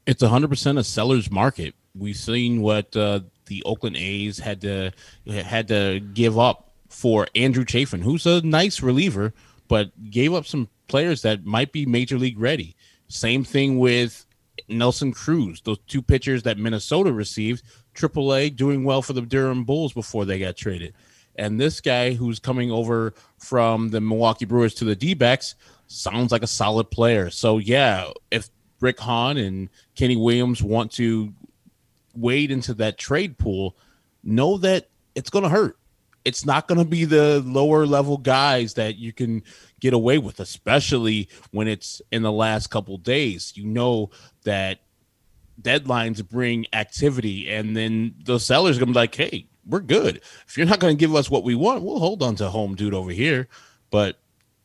[0.06, 1.76] It's 100% a seller's market.
[1.96, 4.92] We've seen what uh, the Oakland A's had to
[5.28, 9.34] had to give up for Andrew Chafin, who's a nice reliever,
[9.68, 12.76] but gave up some players that might be major league ready.
[13.08, 14.26] Same thing with
[14.70, 17.64] Nelson Cruz, those two pitchers that Minnesota received,
[17.96, 20.94] AAA, doing well for the Durham Bulls before they got traded.
[21.36, 25.18] And this guy who's coming over from the Milwaukee Brewers to the D
[25.88, 27.30] sounds like a solid player.
[27.30, 31.34] So, yeah, if Rick Hahn and Kenny Williams want to
[32.14, 33.76] wade into that trade pool,
[34.24, 35.78] know that it's going to hurt.
[36.26, 39.44] It's not going to be the lower level guys that you can
[39.82, 43.52] get away with, especially when it's in the last couple days.
[43.56, 44.10] You know
[44.44, 44.80] that
[45.62, 50.22] deadlines bring activity, and then the sellers gonna be like, "Hey, we're good.
[50.48, 52.76] If you're not going to give us what we want, we'll hold on to home
[52.76, 53.48] dude over here."
[53.92, 54.18] But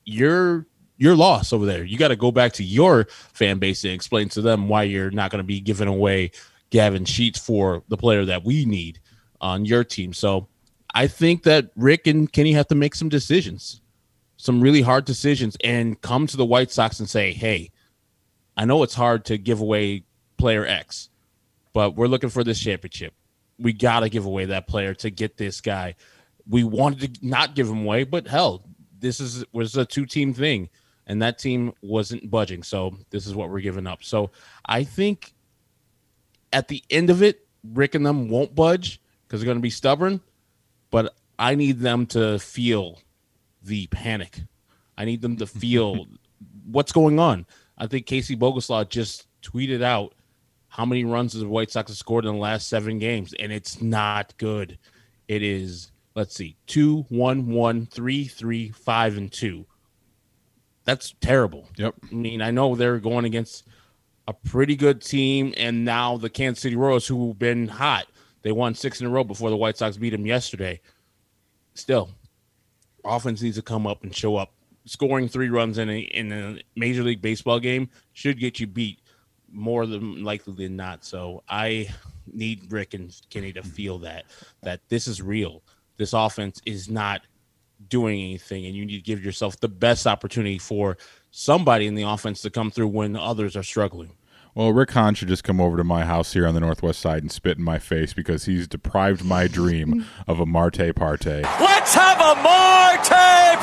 [0.05, 1.85] you're you're lost over there.
[1.85, 5.11] You got to go back to your fan base and explain to them why you're
[5.13, 6.33] not going to be giving away
[6.71, 9.01] Gavin Sheets for the player that we need
[9.41, 10.13] on your team.
[10.13, 10.49] So
[10.95, 13.81] I think that Rick and Kenny have to make some decisions,
[14.37, 17.71] some really hard decisions, and come to the White Sox and say, hey,
[18.57, 20.05] I know it's hard to give away
[20.37, 21.11] player X,
[21.73, 23.15] but we're looking for this championship.
[23.59, 25.95] We got to give away that player to get this guy.
[26.49, 28.65] We wanted to not give him away, but hell,
[28.99, 30.69] this is was a two team thing,
[31.07, 32.63] and that team wasn't budging.
[32.63, 34.03] So this is what we're giving up.
[34.03, 34.31] So
[34.65, 35.35] I think
[36.53, 39.71] at the end of it, Rick and them won't budge because they're going to be
[39.71, 40.21] stubborn.
[40.91, 43.01] But I need them to feel
[43.63, 44.41] the panic.
[44.97, 46.07] I need them to feel
[46.71, 47.47] what's going on.
[47.77, 50.15] I think Casey Boguslaw just tweeted out
[50.69, 53.81] how many runs the White Sox have scored in the last seven games, and it's
[53.81, 54.79] not good.
[55.29, 59.65] It is let's see, two, one, one, three, three, five, and two.
[60.85, 61.69] That's terrible.
[61.77, 61.95] Yep.
[62.11, 63.68] I mean, I know they're going against
[64.29, 68.07] a pretty good team, and now the Kansas City Royals, who've been hot,
[68.43, 70.81] they won six in a row before the White Sox beat them yesterday.
[71.73, 72.11] Still,
[73.07, 74.53] offense needs to come up and show up.
[74.85, 79.01] Scoring three runs in a in a Major League Baseball game should get you beat
[79.51, 81.07] more than likely than not.
[81.07, 81.89] So I
[82.31, 84.27] need Rick and Kenny to feel that
[84.63, 85.63] that this is real.
[85.97, 87.23] This offense is not
[87.89, 90.99] doing anything, and you need to give yourself the best opportunity for
[91.31, 94.13] somebody in the offense to come through when others are struggling.
[94.59, 97.23] Well, Rick Hahn should just come over to my house here on the northwest side
[97.23, 101.43] and spit in my face because he's deprived my dream of a Marte Parte.
[101.61, 103.63] Let's have a Marte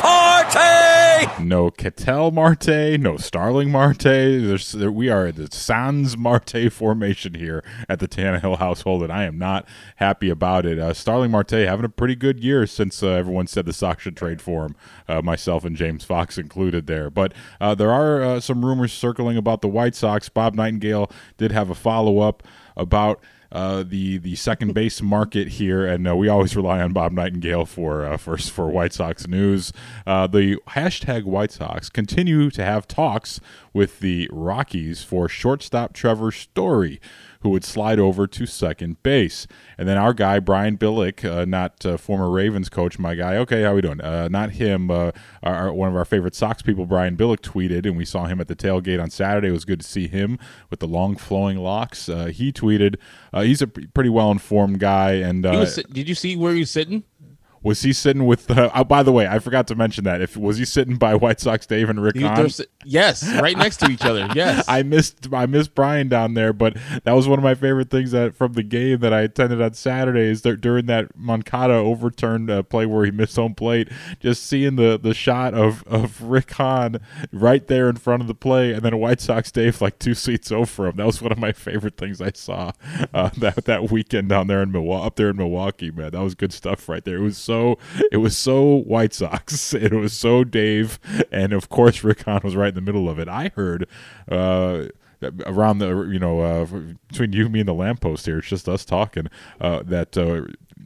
[1.39, 4.03] No Ketel Marte, no Starling Marte.
[4.03, 9.11] There's, there, we are at the Sans Marte formation here at the Tannehill household, and
[9.11, 10.79] I am not happy about it.
[10.79, 14.17] Uh, Starling Marte having a pretty good year since uh, everyone said the Sox should
[14.17, 14.75] trade for him,
[15.07, 17.09] uh, myself and James Fox included there.
[17.09, 20.29] But uh, there are uh, some rumors circling about the White Sox.
[20.29, 22.43] Bob Nightingale did have a follow up
[22.77, 27.11] about uh, the the second base market here, and uh, we always rely on Bob
[27.11, 29.71] Nightingale for uh, for for White Sox news.
[30.05, 33.39] Uh, the hashtag White Sox continue to have talks
[33.73, 36.99] with the Rockies for shortstop Trevor Story,
[37.45, 39.45] who would slide over to second base,
[39.77, 43.37] and then our guy Brian Billick, uh, not uh, former Ravens coach, my guy.
[43.37, 44.01] Okay, how we doing?
[44.01, 44.89] Uh, not him.
[44.89, 45.11] Uh,
[45.43, 48.47] our, one of our favorite Sox people, Brian Billick, tweeted, and we saw him at
[48.47, 49.49] the tailgate on Saturday.
[49.49, 50.39] It was good to see him
[50.71, 52.09] with the long flowing locks.
[52.09, 52.95] Uh, he tweeted.
[53.31, 56.71] Uh, he's a pretty well informed guy, and He was, did you see where he's
[56.71, 57.03] sitting?
[57.65, 58.49] Was he sitting with?
[58.49, 60.21] Uh, oh, by the way, I forgot to mention that.
[60.21, 62.47] If was he sitting by White Sox Dave and Rick He- Hahn?
[62.85, 64.29] yes, right next to each other.
[64.35, 64.65] Yes.
[64.67, 68.11] I missed I missed Brian down there, but that was one of my favorite things
[68.11, 72.49] that from the game that I attended on Saturday is that during that Moncada overturned
[72.51, 76.51] uh, play where he missed home plate, just seeing the the shot of of Rick
[76.51, 76.99] Hahn
[77.31, 80.51] right there in front of the play, and then White Sox Dave like two seats
[80.51, 80.97] over him.
[80.97, 82.71] That was one of my favorite things I saw
[83.13, 85.91] uh, that that weekend down there in Milwaukee, up there in Milwaukee.
[85.91, 87.17] Man, that was good stuff right there.
[87.17, 87.54] It was so
[88.11, 89.73] it was so White Sox.
[89.85, 90.99] It was so Dave,
[91.31, 93.27] and of course Rick Hahn was right in the middle of it.
[93.27, 93.87] I heard.
[94.29, 94.85] Uh,
[95.45, 96.65] around the you know uh,
[97.07, 99.27] between you me and the lamppost here it's just us talking
[99.59, 100.41] uh, that uh,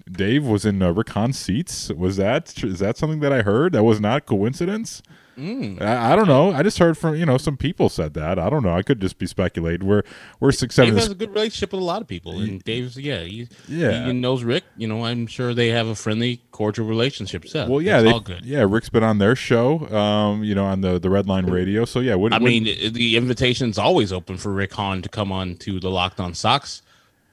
[0.09, 0.93] Dave was in uh,
[1.31, 5.01] seats was that is that something that I heard that was not coincidence
[5.81, 8.49] I, I don't know I just heard from you know some people said that I
[8.49, 10.03] don't know I could just be speculating we're
[10.39, 12.97] we're six seven Dave has a good relationship with a lot of people, and Dave's
[12.97, 14.05] yeah, he, Yeah.
[14.07, 14.63] he knows Rick.
[14.77, 17.47] You know, I'm sure they have a friendly, cordial relationship.
[17.47, 18.45] So well yeah they, all good.
[18.45, 21.85] yeah Rick's been on their show um you know on the the Red Line Radio
[21.85, 25.79] so yeah I mean, the invitation's always open for Rick Hahn to come on to
[25.79, 26.81] the Locked On Sox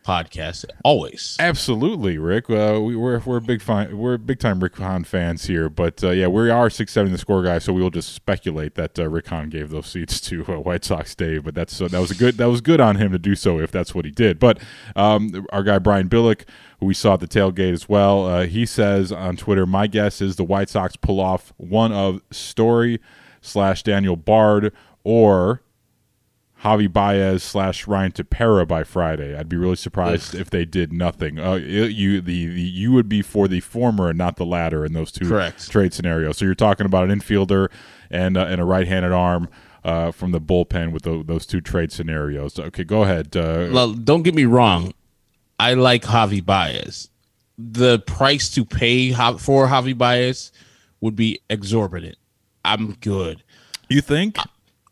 [0.07, 0.65] podcast.
[0.85, 1.37] Always.
[1.41, 2.49] Absolutely, Rick.
[2.49, 6.11] Uh, we, we're we're big fan, we're big time Rick Hahn fans here, but uh,
[6.11, 9.09] yeah, we are six seven the score guy, so we will just speculate that uh,
[9.09, 11.45] Rick Hahn gave those seats to uh, White Sox Dave.
[11.45, 13.59] But that's uh, that was a good that was good on him to do so
[13.59, 14.39] if that's what he did.
[14.39, 14.61] But
[14.95, 16.43] um, our guy Brian Billick,
[16.79, 20.21] who we saw at the tailgate as well, uh, he says on Twitter, "My guess
[20.21, 23.01] is the White Sox pull off one of Story
[23.41, 25.63] slash Daniel Bard or."
[26.65, 29.37] Javi Baez slash Ryan Tepera by Friday.
[29.37, 31.39] I'd be really surprised if they did nothing.
[31.39, 34.93] Uh, you the, the you would be for the former and not the latter in
[34.93, 35.71] those two Correct.
[35.71, 36.39] trade scenarios.
[36.39, 37.69] So you're talking about an infielder
[38.11, 39.49] and uh, and a right-handed arm
[39.85, 42.59] uh, from the bullpen with tho- those two trade scenarios.
[42.59, 43.37] Okay, go ahead.
[43.37, 44.93] Uh, Well, don't get me wrong.
[45.61, 47.11] I like Javi Baez.
[47.59, 50.53] The price to pay for Javi Baez
[51.01, 52.17] would be exorbitant.
[52.65, 53.43] I'm good.
[53.89, 54.37] you think?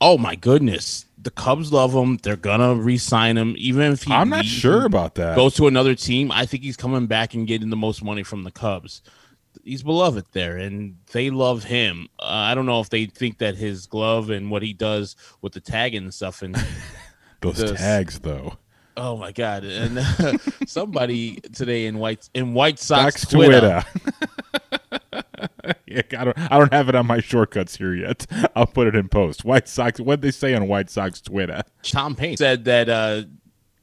[0.00, 1.06] Oh my goodness.
[1.24, 2.18] The Cubs love him.
[2.22, 4.12] They're gonna re-sign him, even if he.
[4.12, 5.34] I'm not sure about that.
[5.36, 6.30] Goes to another team.
[6.30, 9.02] I think he's coming back and getting the most money from the Cubs.
[9.64, 12.08] he's beloved there, and they love him.
[12.20, 15.52] Uh, I don't know if they think that his glove and what he does with
[15.54, 16.54] the tagging and stuff, and
[17.40, 18.54] Those This- tags, though.
[18.96, 19.64] oh my god!
[19.64, 23.84] And uh, somebody today in white in White Sox Twitter, yeah,
[25.96, 26.38] I don't.
[26.38, 28.26] I don't have it on my shortcuts here yet.
[28.56, 29.44] I'll put it in post.
[29.44, 30.00] White Sox.
[30.00, 31.62] What did they say on White Sox Twitter?
[31.82, 33.22] Tom Payne said that uh,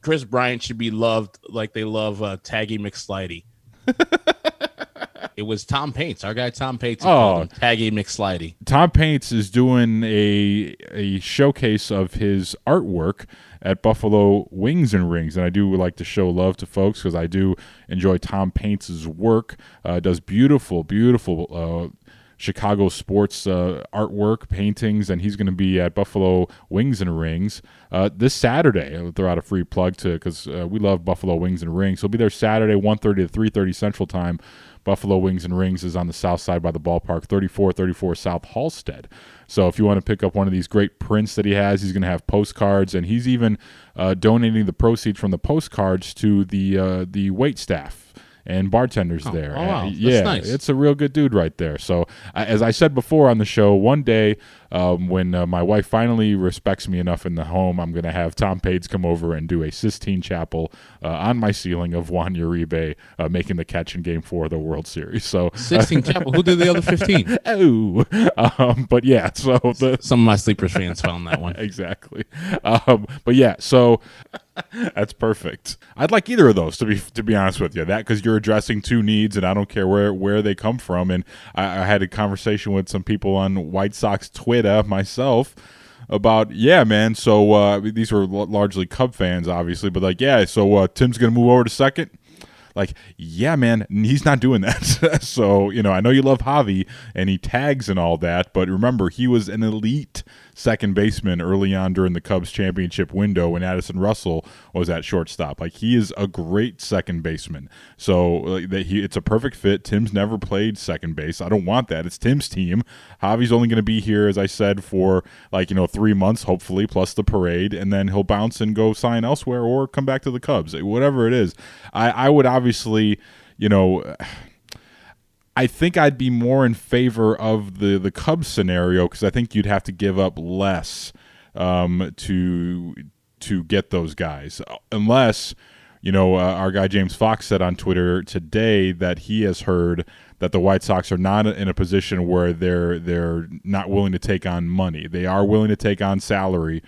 [0.01, 3.43] Kris Bryant should be loved like they love uh, Taggy McSlidey.
[5.35, 7.05] it was Tom Paints, our guy Tom Paints.
[7.05, 7.47] Oh.
[7.55, 8.55] Taggy McSlidey.
[8.65, 13.25] Tom Paints is doing a a showcase of his artwork
[13.61, 17.15] at Buffalo Wings and Rings, and I do like to show love to folks because
[17.15, 17.55] I do
[17.87, 19.55] enjoy Tom Paints' work.
[19.85, 21.47] Uh, does beautiful, beautiful.
[21.51, 22.07] Uh,
[22.41, 27.61] Chicago sports uh, artwork, paintings, and he's going to be at Buffalo Wings and Rings
[27.91, 28.97] uh, this Saturday.
[28.97, 32.01] I'll throw out a free plug to because uh, we love Buffalo Wings and Rings.
[32.01, 34.39] He'll be there Saturday, 1.30 to 3.30 Central Time.
[34.83, 39.05] Buffalo Wings and Rings is on the south side by the ballpark, 3434 South Halsted.
[39.51, 41.81] So if you want to pick up one of these great prints that he has,
[41.81, 43.57] he's going to have postcards, and he's even
[43.97, 48.13] uh, donating the proceeds from the postcards to the uh, the wait staff
[48.45, 49.53] and bartenders there.
[49.57, 49.79] oh, wow.
[49.81, 50.47] Uh, That's yeah, nice.
[50.47, 51.77] it's a real good dude right there.
[51.77, 54.37] So uh, as I said before on the show, one day
[54.71, 58.11] um, when uh, my wife finally respects me enough in the home, I'm going to
[58.11, 60.71] have Tom Pades come over and do a Sistine Chapel
[61.03, 64.49] uh, on my ceiling of Juan Uribe uh, making the catch in Game Four of
[64.51, 65.25] the World Series.
[65.25, 65.51] So.
[65.55, 66.31] 16 Chapel.
[66.33, 67.37] Who did the other 15?
[67.53, 68.05] Oh,
[68.37, 69.31] um, but yeah.
[69.33, 71.55] So the Some of my sleepers fans found that one.
[71.57, 72.25] exactly.
[72.63, 73.99] Um, but yeah, so
[74.95, 75.77] that's perfect.
[75.97, 77.85] I'd like either of those to be to be honest with you.
[77.85, 81.11] That because you're addressing two needs, and I don't care where where they come from.
[81.11, 81.23] And
[81.55, 85.55] I, I had a conversation with some people on White Sox Twitter myself
[86.09, 87.15] about yeah, man.
[87.15, 91.17] So uh, these were l- largely Cub fans, obviously, but like yeah, so uh, Tim's
[91.17, 92.11] gonna move over to second
[92.75, 95.19] like, yeah, man, he's not doing that.
[95.21, 98.69] so, you know, I know you love Javi and he tags and all that, but
[98.69, 100.23] remember, he was an elite
[100.61, 105.59] second baseman early on during the Cubs championship window when Addison Russell was at shortstop.
[105.59, 107.69] Like, he is a great second baseman.
[107.97, 109.83] So, like, that he, it's a perfect fit.
[109.83, 111.41] Tim's never played second base.
[111.41, 112.05] I don't want that.
[112.05, 112.83] It's Tim's team.
[113.21, 116.43] Javi's only going to be here, as I said, for like, you know, three months,
[116.43, 120.21] hopefully, plus the parade, and then he'll bounce and go sign elsewhere or come back
[120.21, 120.75] to the Cubs.
[120.75, 121.55] Whatever it is.
[121.93, 123.19] I, I would obviously,
[123.57, 124.15] you know,
[125.61, 129.53] I think I'd be more in favor of the the Cubs scenario because I think
[129.53, 131.13] you'd have to give up less
[131.53, 132.95] um, to
[133.41, 134.59] to get those guys,
[134.91, 135.53] unless
[136.01, 140.03] you know uh, our guy James Fox said on Twitter today that he has heard
[140.39, 144.19] that the White Sox are not in a position where they're they're not willing to
[144.19, 145.07] take on money.
[145.07, 146.81] They are willing to take on salary.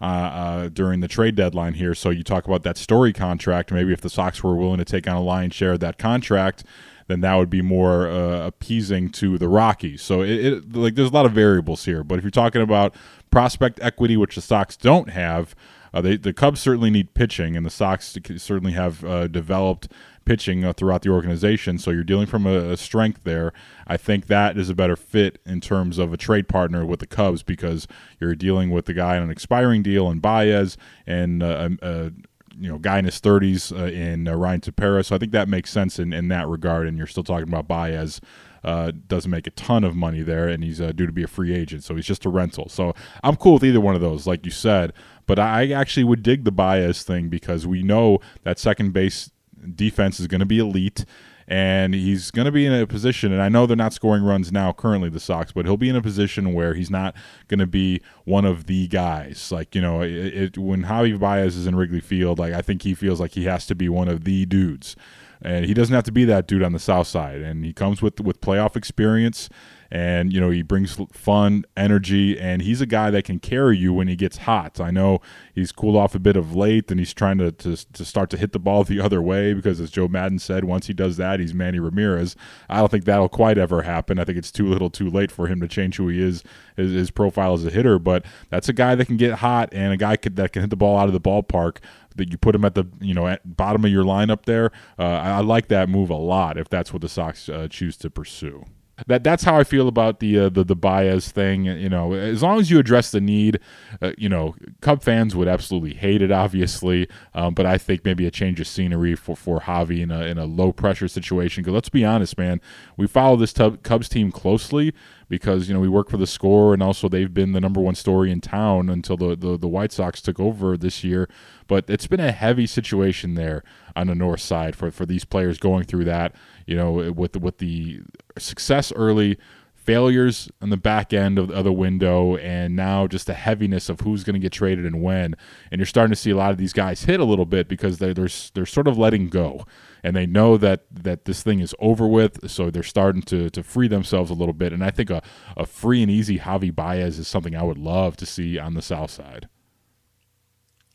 [0.00, 1.94] Uh, uh, during the trade deadline here.
[1.94, 3.70] So you talk about that story contract.
[3.70, 6.64] Maybe if the Sox were willing to take on a lion's share of that contract,
[7.06, 10.02] then that would be more uh, appeasing to the Rockies.
[10.02, 12.04] So it, it like there's a lot of variables here.
[12.04, 12.94] But if you're talking about
[13.30, 15.54] prospect equity, which the Sox don't have,
[15.94, 19.88] uh, they, the Cubs certainly need pitching, and the Sox certainly have uh, developed
[20.24, 21.78] pitching uh, throughout the organization.
[21.78, 23.52] So you're dealing from a, a, strength there.
[23.86, 27.06] I think that is a better fit in terms of a trade partner with the
[27.06, 27.88] Cubs because
[28.20, 32.10] you're dealing with the guy on an expiring deal in Baez and uh, uh,
[32.58, 35.04] you know guy in his 30s uh, in uh, Ryan Tepera.
[35.04, 36.86] So I think that makes sense in, in that regard.
[36.86, 38.20] And you're still talking about Baez.
[38.64, 41.26] Uh, doesn't make a ton of money there, and he's uh, due to be a
[41.26, 42.68] free agent, so he's just a rental.
[42.68, 44.92] So I'm cool with either one of those, like you said.
[45.26, 49.32] But I actually would dig the Baez thing because we know that second base
[49.74, 51.04] defense is going to be elite
[51.48, 54.52] and he's going to be in a position and I know they're not scoring runs
[54.52, 57.14] now currently the Sox but he'll be in a position where he's not
[57.48, 59.50] going to be one of the guys.
[59.52, 62.82] Like you know it, it, when Javi Baez is in Wrigley Field like I think
[62.82, 64.96] he feels like he has to be one of the dudes
[65.44, 67.40] and he doesn't have to be that dude on the south side.
[67.40, 69.48] And he comes with with playoff experience.
[69.94, 72.40] And you know he brings fun energy.
[72.40, 74.80] And he's a guy that can carry you when he gets hot.
[74.80, 75.20] I know
[75.54, 78.38] he's cooled off a bit of late and he's trying to, to, to start to
[78.38, 81.40] hit the ball the other way because as Joe Maddon said once he does that
[81.40, 82.36] he's manny ramirez.
[82.70, 84.18] I don't think that'll quite ever happen.
[84.18, 86.42] I think it's too little too late for him to change who he is
[86.76, 87.98] his, his profile as a hitter.
[87.98, 90.70] But that's a guy that can get hot and a guy could, that can hit
[90.70, 91.78] the ball out of the ballpark
[92.16, 95.02] that you put him at the you know at bottom of your lineup there uh,
[95.02, 98.10] I, I like that move a lot if that's what the sox uh, choose to
[98.10, 98.64] pursue
[99.06, 101.64] that that's how I feel about the uh, the the Baez thing.
[101.64, 103.58] You know, as long as you address the need,
[104.00, 107.08] uh, you know, Cub fans would absolutely hate it, obviously.
[107.34, 110.38] Um, but I think maybe a change of scenery for for Javi in a in
[110.38, 111.62] a low pressure situation.
[111.62, 112.60] Because let's be honest, man,
[112.96, 114.92] we follow this Cubs team closely
[115.32, 117.94] because you know we work for the score and also they've been the number one
[117.94, 121.26] story in town until the, the, the White Sox took over this year.
[121.66, 123.64] But it's been a heavy situation there
[123.96, 126.34] on the north side for, for these players going through that.
[126.66, 128.02] You know, with with the
[128.36, 129.38] success early,
[129.84, 134.00] failures on the back end of, the other window, and now just the heaviness of
[134.00, 135.34] who's going to get traded and when.
[135.70, 137.98] And you're starting to see a lot of these guys hit a little bit because
[137.98, 139.66] they're they're, they're sort of letting go
[140.02, 143.62] and they know that that this thing is over with, so they're starting to to
[143.62, 144.72] free themselves a little bit.
[144.72, 145.22] And I think a,
[145.56, 148.82] a free and easy Javi Baez is something I would love to see on the
[148.82, 149.48] south side.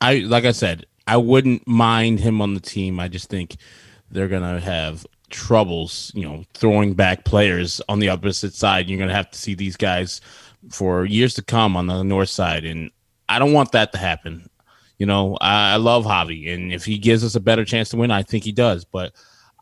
[0.01, 2.99] I like I said, I wouldn't mind him on the team.
[2.99, 3.55] I just think
[4.11, 8.89] they're gonna have troubles, you know, throwing back players on the opposite side.
[8.89, 10.21] You're gonna have to see these guys
[10.69, 12.91] for years to come on the north side, and
[13.29, 14.49] I don't want that to happen.
[14.97, 17.97] You know, I, I love Javi, and if he gives us a better chance to
[17.97, 18.85] win, I think he does.
[18.85, 19.13] But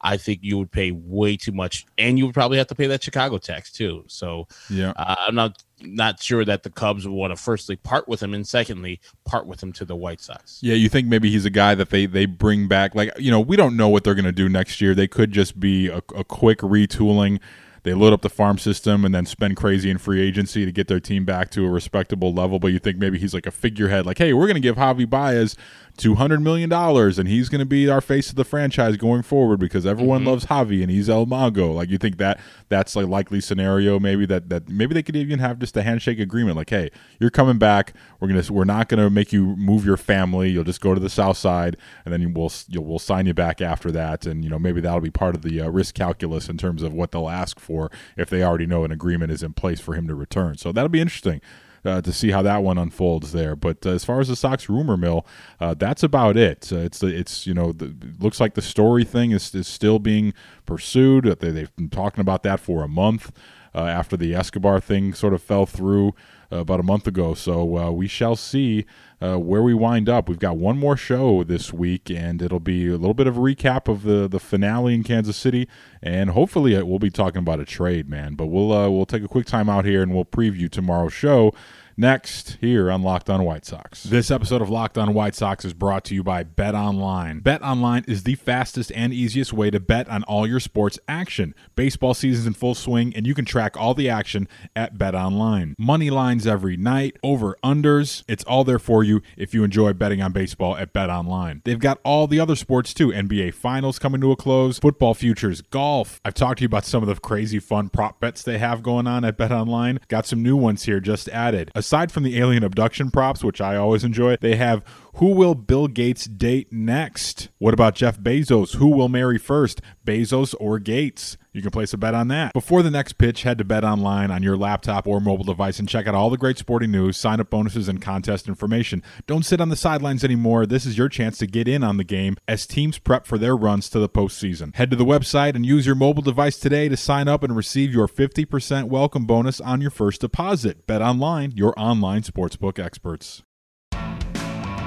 [0.06, 2.86] I think you would pay way too much, and you would probably have to pay
[2.86, 4.04] that Chicago tax too.
[4.06, 8.08] So yeah, uh, I'm not not sure that the Cubs would want to firstly part
[8.08, 10.60] with him, and secondly part with him to the White Sox.
[10.62, 12.94] Yeah, you think maybe he's a guy that they they bring back?
[12.94, 14.94] Like you know, we don't know what they're going to do next year.
[14.94, 17.40] They could just be a, a quick retooling
[17.86, 20.88] they load up the farm system and then spend crazy in free agency to get
[20.88, 22.58] their team back to a respectable level.
[22.58, 25.08] But you think maybe he's like a figurehead, like, hey, we're going to give Javi
[25.08, 25.56] Baez
[25.98, 29.22] two hundred million dollars, and he's going to be our face of the franchise going
[29.22, 30.30] forward because everyone mm-hmm.
[30.30, 31.72] loves Javi and he's El Mago.
[31.72, 32.40] Like you think that
[32.70, 34.00] that's a likely scenario?
[34.00, 36.90] Maybe that that maybe they could even have just a handshake agreement, like, hey,
[37.20, 37.94] you're coming back.
[38.20, 40.50] We're gonna we're not going to make you move your family.
[40.50, 43.62] You'll just go to the south side, and then we'll you'll, we'll sign you back
[43.62, 44.26] after that.
[44.26, 46.94] And you know maybe that'll be part of the uh, risk calculus in terms of
[46.94, 50.08] what they'll ask for if they already know an agreement is in place for him
[50.08, 50.58] to return.
[50.58, 51.42] So that'll be interesting
[51.86, 53.56] uh, to see how that one unfolds there.
[53.56, 55.26] But uh, as far as the Sox rumor mill,
[55.60, 56.72] uh, that's about it.
[56.72, 60.34] It's it's you know the, looks like the story thing is, is still being
[60.66, 61.26] pursued.
[61.40, 63.32] They, they've been talking about that for a month
[63.74, 66.14] uh, after the Escobar thing sort of fell through
[66.52, 67.34] about a month ago.
[67.34, 68.86] So we shall see.
[69.22, 70.28] Uh, where we wind up.
[70.28, 73.40] We've got one more show this week, and it'll be a little bit of a
[73.40, 75.70] recap of the the finale in Kansas City,
[76.04, 78.36] and hopefully we'll be talking about a trade, man.
[78.36, 81.54] But we'll uh, we'll take a quick time out here and we'll preview tomorrow's show
[81.98, 84.04] next here on Locked On White Sox.
[84.04, 87.40] This episode of Locked On White Sox is brought to you by Bet Online.
[87.40, 91.56] Bet Online is the fastest and easiest way to bet on all your sports action.
[91.76, 95.76] Baseball season's in full swing, and you can track all the action at Bet Online.
[95.78, 98.24] Money lines every night, over unders.
[98.28, 101.62] It's all there for you if you enjoy betting on baseball at Bet Online.
[101.64, 103.10] They've got all the other sports too.
[103.10, 106.20] NBA Finals coming to a close, football futures, golf.
[106.26, 109.08] I've talked to you about some of the crazy fun prop bets they have going
[109.08, 110.00] on at Bet Online.
[110.08, 111.72] Got some new ones here just added.
[111.74, 114.84] A aside from the alien abduction props, which I always enjoy, they have
[115.16, 117.48] who will Bill Gates date next?
[117.58, 118.76] What about Jeff Bezos?
[118.76, 121.38] Who will marry first, Bezos or Gates?
[121.54, 122.52] You can place a bet on that.
[122.52, 125.88] Before the next pitch, head to Bet Online on your laptop or mobile device and
[125.88, 129.02] check out all the great sporting news, sign up bonuses, and contest information.
[129.26, 130.66] Don't sit on the sidelines anymore.
[130.66, 133.56] This is your chance to get in on the game as teams prep for their
[133.56, 134.76] runs to the postseason.
[134.76, 137.94] Head to the website and use your mobile device today to sign up and receive
[137.94, 140.86] your 50% welcome bonus on your first deposit.
[140.86, 143.44] Bet Online, your online sportsbook experts.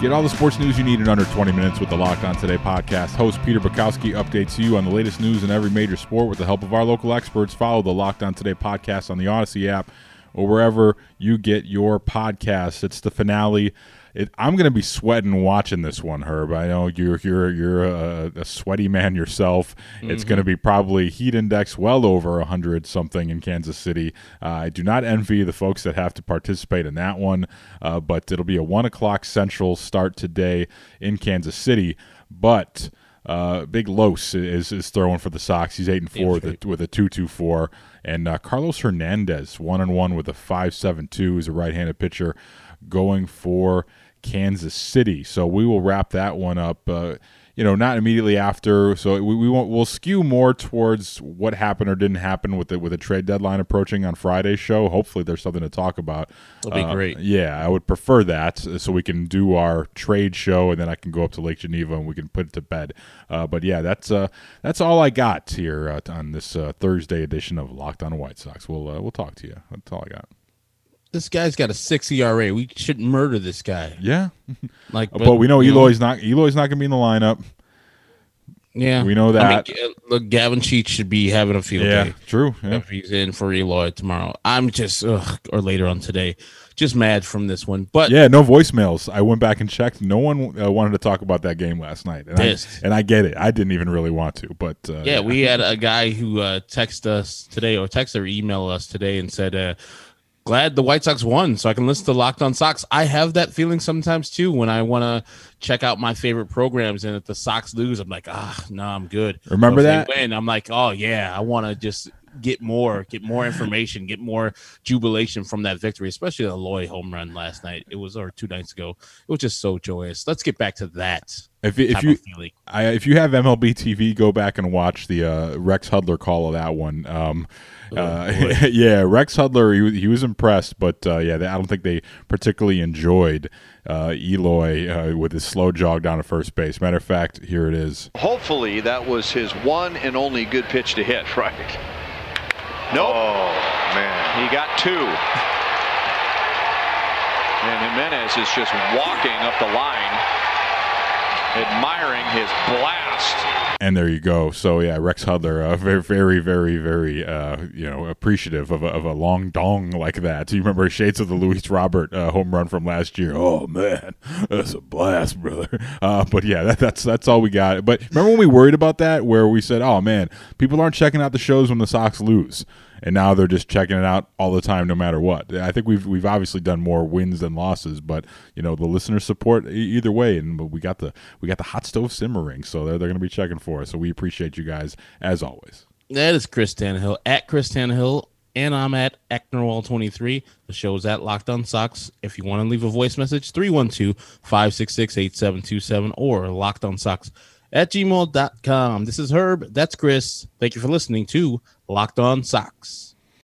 [0.00, 2.36] Get all the sports news you need in under 20 minutes with the Locked On
[2.36, 3.16] Today podcast.
[3.16, 6.44] Host Peter Bukowski updates you on the latest news in every major sport with the
[6.44, 7.52] help of our local experts.
[7.52, 9.90] Follow the Locked On Today podcast on the Odyssey app
[10.34, 12.84] or wherever you get your podcasts.
[12.84, 13.74] It's the finale
[14.14, 16.52] it, I'm going to be sweating watching this one, Herb.
[16.52, 19.74] I know you're you're you're a, a sweaty man yourself.
[19.98, 20.10] Mm-hmm.
[20.10, 24.12] It's going to be probably heat index well over hundred something in Kansas City.
[24.42, 27.46] Uh, I do not envy the folks that have to participate in that one,
[27.82, 30.66] uh, but it'll be a one o'clock Central start today
[31.00, 31.96] in Kansas City.
[32.30, 32.90] But
[33.26, 35.76] uh, Big Los is, is throwing for the Sox.
[35.76, 37.70] He's eight and four with a, with a two two four,
[38.04, 41.74] and uh, Carlos Hernandez one and one with a five seven two is a right
[41.74, 42.34] handed pitcher
[42.88, 43.86] going for
[44.22, 45.24] Kansas City.
[45.24, 46.88] So we will wrap that one up.
[46.88, 47.16] Uh,
[47.58, 48.94] you know, not immediately after.
[48.94, 52.78] So we, we won't, we'll skew more towards what happened or didn't happen with the
[52.78, 54.88] with a trade deadline approaching on Friday's show.
[54.88, 56.30] Hopefully, there's something to talk about.
[56.60, 57.18] It'll be uh, great.
[57.18, 60.94] Yeah, I would prefer that so we can do our trade show and then I
[60.94, 62.94] can go up to Lake Geneva and we can put it to bed.
[63.28, 64.28] Uh, but yeah, that's uh,
[64.62, 68.38] that's all I got here uh, on this uh, Thursday edition of Locked On White
[68.38, 68.68] Sox.
[68.68, 69.62] We'll uh, we'll talk to you.
[69.68, 70.28] That's all I got
[71.12, 72.52] this guy's got a six ERA.
[72.52, 73.96] We should murder this guy.
[74.00, 74.30] Yeah,
[74.92, 76.96] like, but, but we know Eloy's know, not Eloy's not going to be in the
[76.96, 77.42] lineup.
[78.74, 79.68] Yeah, we know that.
[79.68, 82.14] I mean, look, Gavin Sheets should be having a field yeah, day.
[82.26, 82.54] True.
[82.62, 82.76] Yeah.
[82.76, 86.36] If he's in for Eloy tomorrow, I'm just ugh, or later on today,
[86.76, 87.88] just mad from this one.
[87.92, 89.12] But Yeah, no voicemails.
[89.12, 90.00] I went back and checked.
[90.00, 93.02] No one uh, wanted to talk about that game last night, and I, and I
[93.02, 93.36] get it.
[93.36, 96.60] I didn't even really want to, but uh, yeah, we had a guy who uh,
[96.60, 99.74] texted us today, or texted or emailed us today, and said, uh,
[100.48, 103.34] "Glad the White Sox won, so I can listen to Locked On Sox." I have
[103.34, 105.30] that feeling sometimes too when I want to
[105.60, 109.08] check out my favorite programs, and if the Sox lose, I'm like, "Ah, no, I'm
[109.08, 110.08] good." Remember that?
[110.08, 114.18] win, I'm like, "Oh yeah, I want to just." Get more, get more information, get
[114.20, 114.52] more
[114.84, 117.84] jubilation from that victory, especially the Loy home run last night.
[117.90, 118.90] It was or two nights ago.
[119.00, 120.26] It was just so joyous.
[120.26, 121.32] Let's get back to that.
[121.62, 122.16] if if you.
[122.66, 126.46] I, if you have MLB TV, go back and watch the uh, Rex Hudler call
[126.48, 127.06] of that one.
[127.06, 127.46] Um,
[127.90, 131.54] Oh, uh, yeah, Rex Hudler, he, was- he was impressed, but uh, yeah, they, I
[131.54, 133.48] don't think they particularly enjoyed
[133.88, 136.82] uh, Eloy uh, with his slow jog down to first base.
[136.82, 138.10] Matter of fact, here it is.
[138.18, 141.24] Hopefully that was his one and only good pitch to hit.
[141.38, 141.54] Right.
[142.94, 143.12] Nope.
[143.12, 143.52] Oh,
[143.92, 144.16] man.
[144.40, 145.04] He got two.
[147.68, 150.14] And Jimenez is just walking up the line,
[151.58, 153.07] admiring his blast.
[153.80, 154.50] And there you go.
[154.50, 158.88] So yeah, Rex Hudler, uh, very, very, very, very, uh, you know, appreciative of a,
[158.88, 160.48] of a long dong like that.
[160.48, 163.32] Do you remember Shades of the Luis Robert uh, home run from last year?
[163.36, 164.16] Oh man,
[164.50, 165.78] that's a blast, brother.
[166.02, 167.84] Uh, but yeah, that, that's that's all we got.
[167.84, 171.22] But remember when we worried about that, where we said, oh man, people aren't checking
[171.22, 172.66] out the shows when the Sox lose.
[173.02, 175.54] And now they're just checking it out all the time, no matter what.
[175.54, 179.20] I think we've we've obviously done more wins than losses, but you know the listener
[179.20, 182.98] support either way, and we got the we got the hot stove simmering, so they're,
[182.98, 183.90] they're going to be checking for us.
[183.90, 185.86] So we appreciate you guys as always.
[186.10, 188.24] That is Chris Tannehill at Chris Tannehill,
[188.56, 190.42] and I'm at Ecknerwall23.
[190.66, 192.10] The show is at Locked On Sox.
[192.22, 197.30] If you want to leave a voice message, 312 566 8727 or Locked On Sox
[197.72, 199.04] at gmail.com.
[199.04, 199.72] This is Herb.
[199.72, 200.46] That's Chris.
[200.58, 203.07] Thank you for listening to Locked On Sox.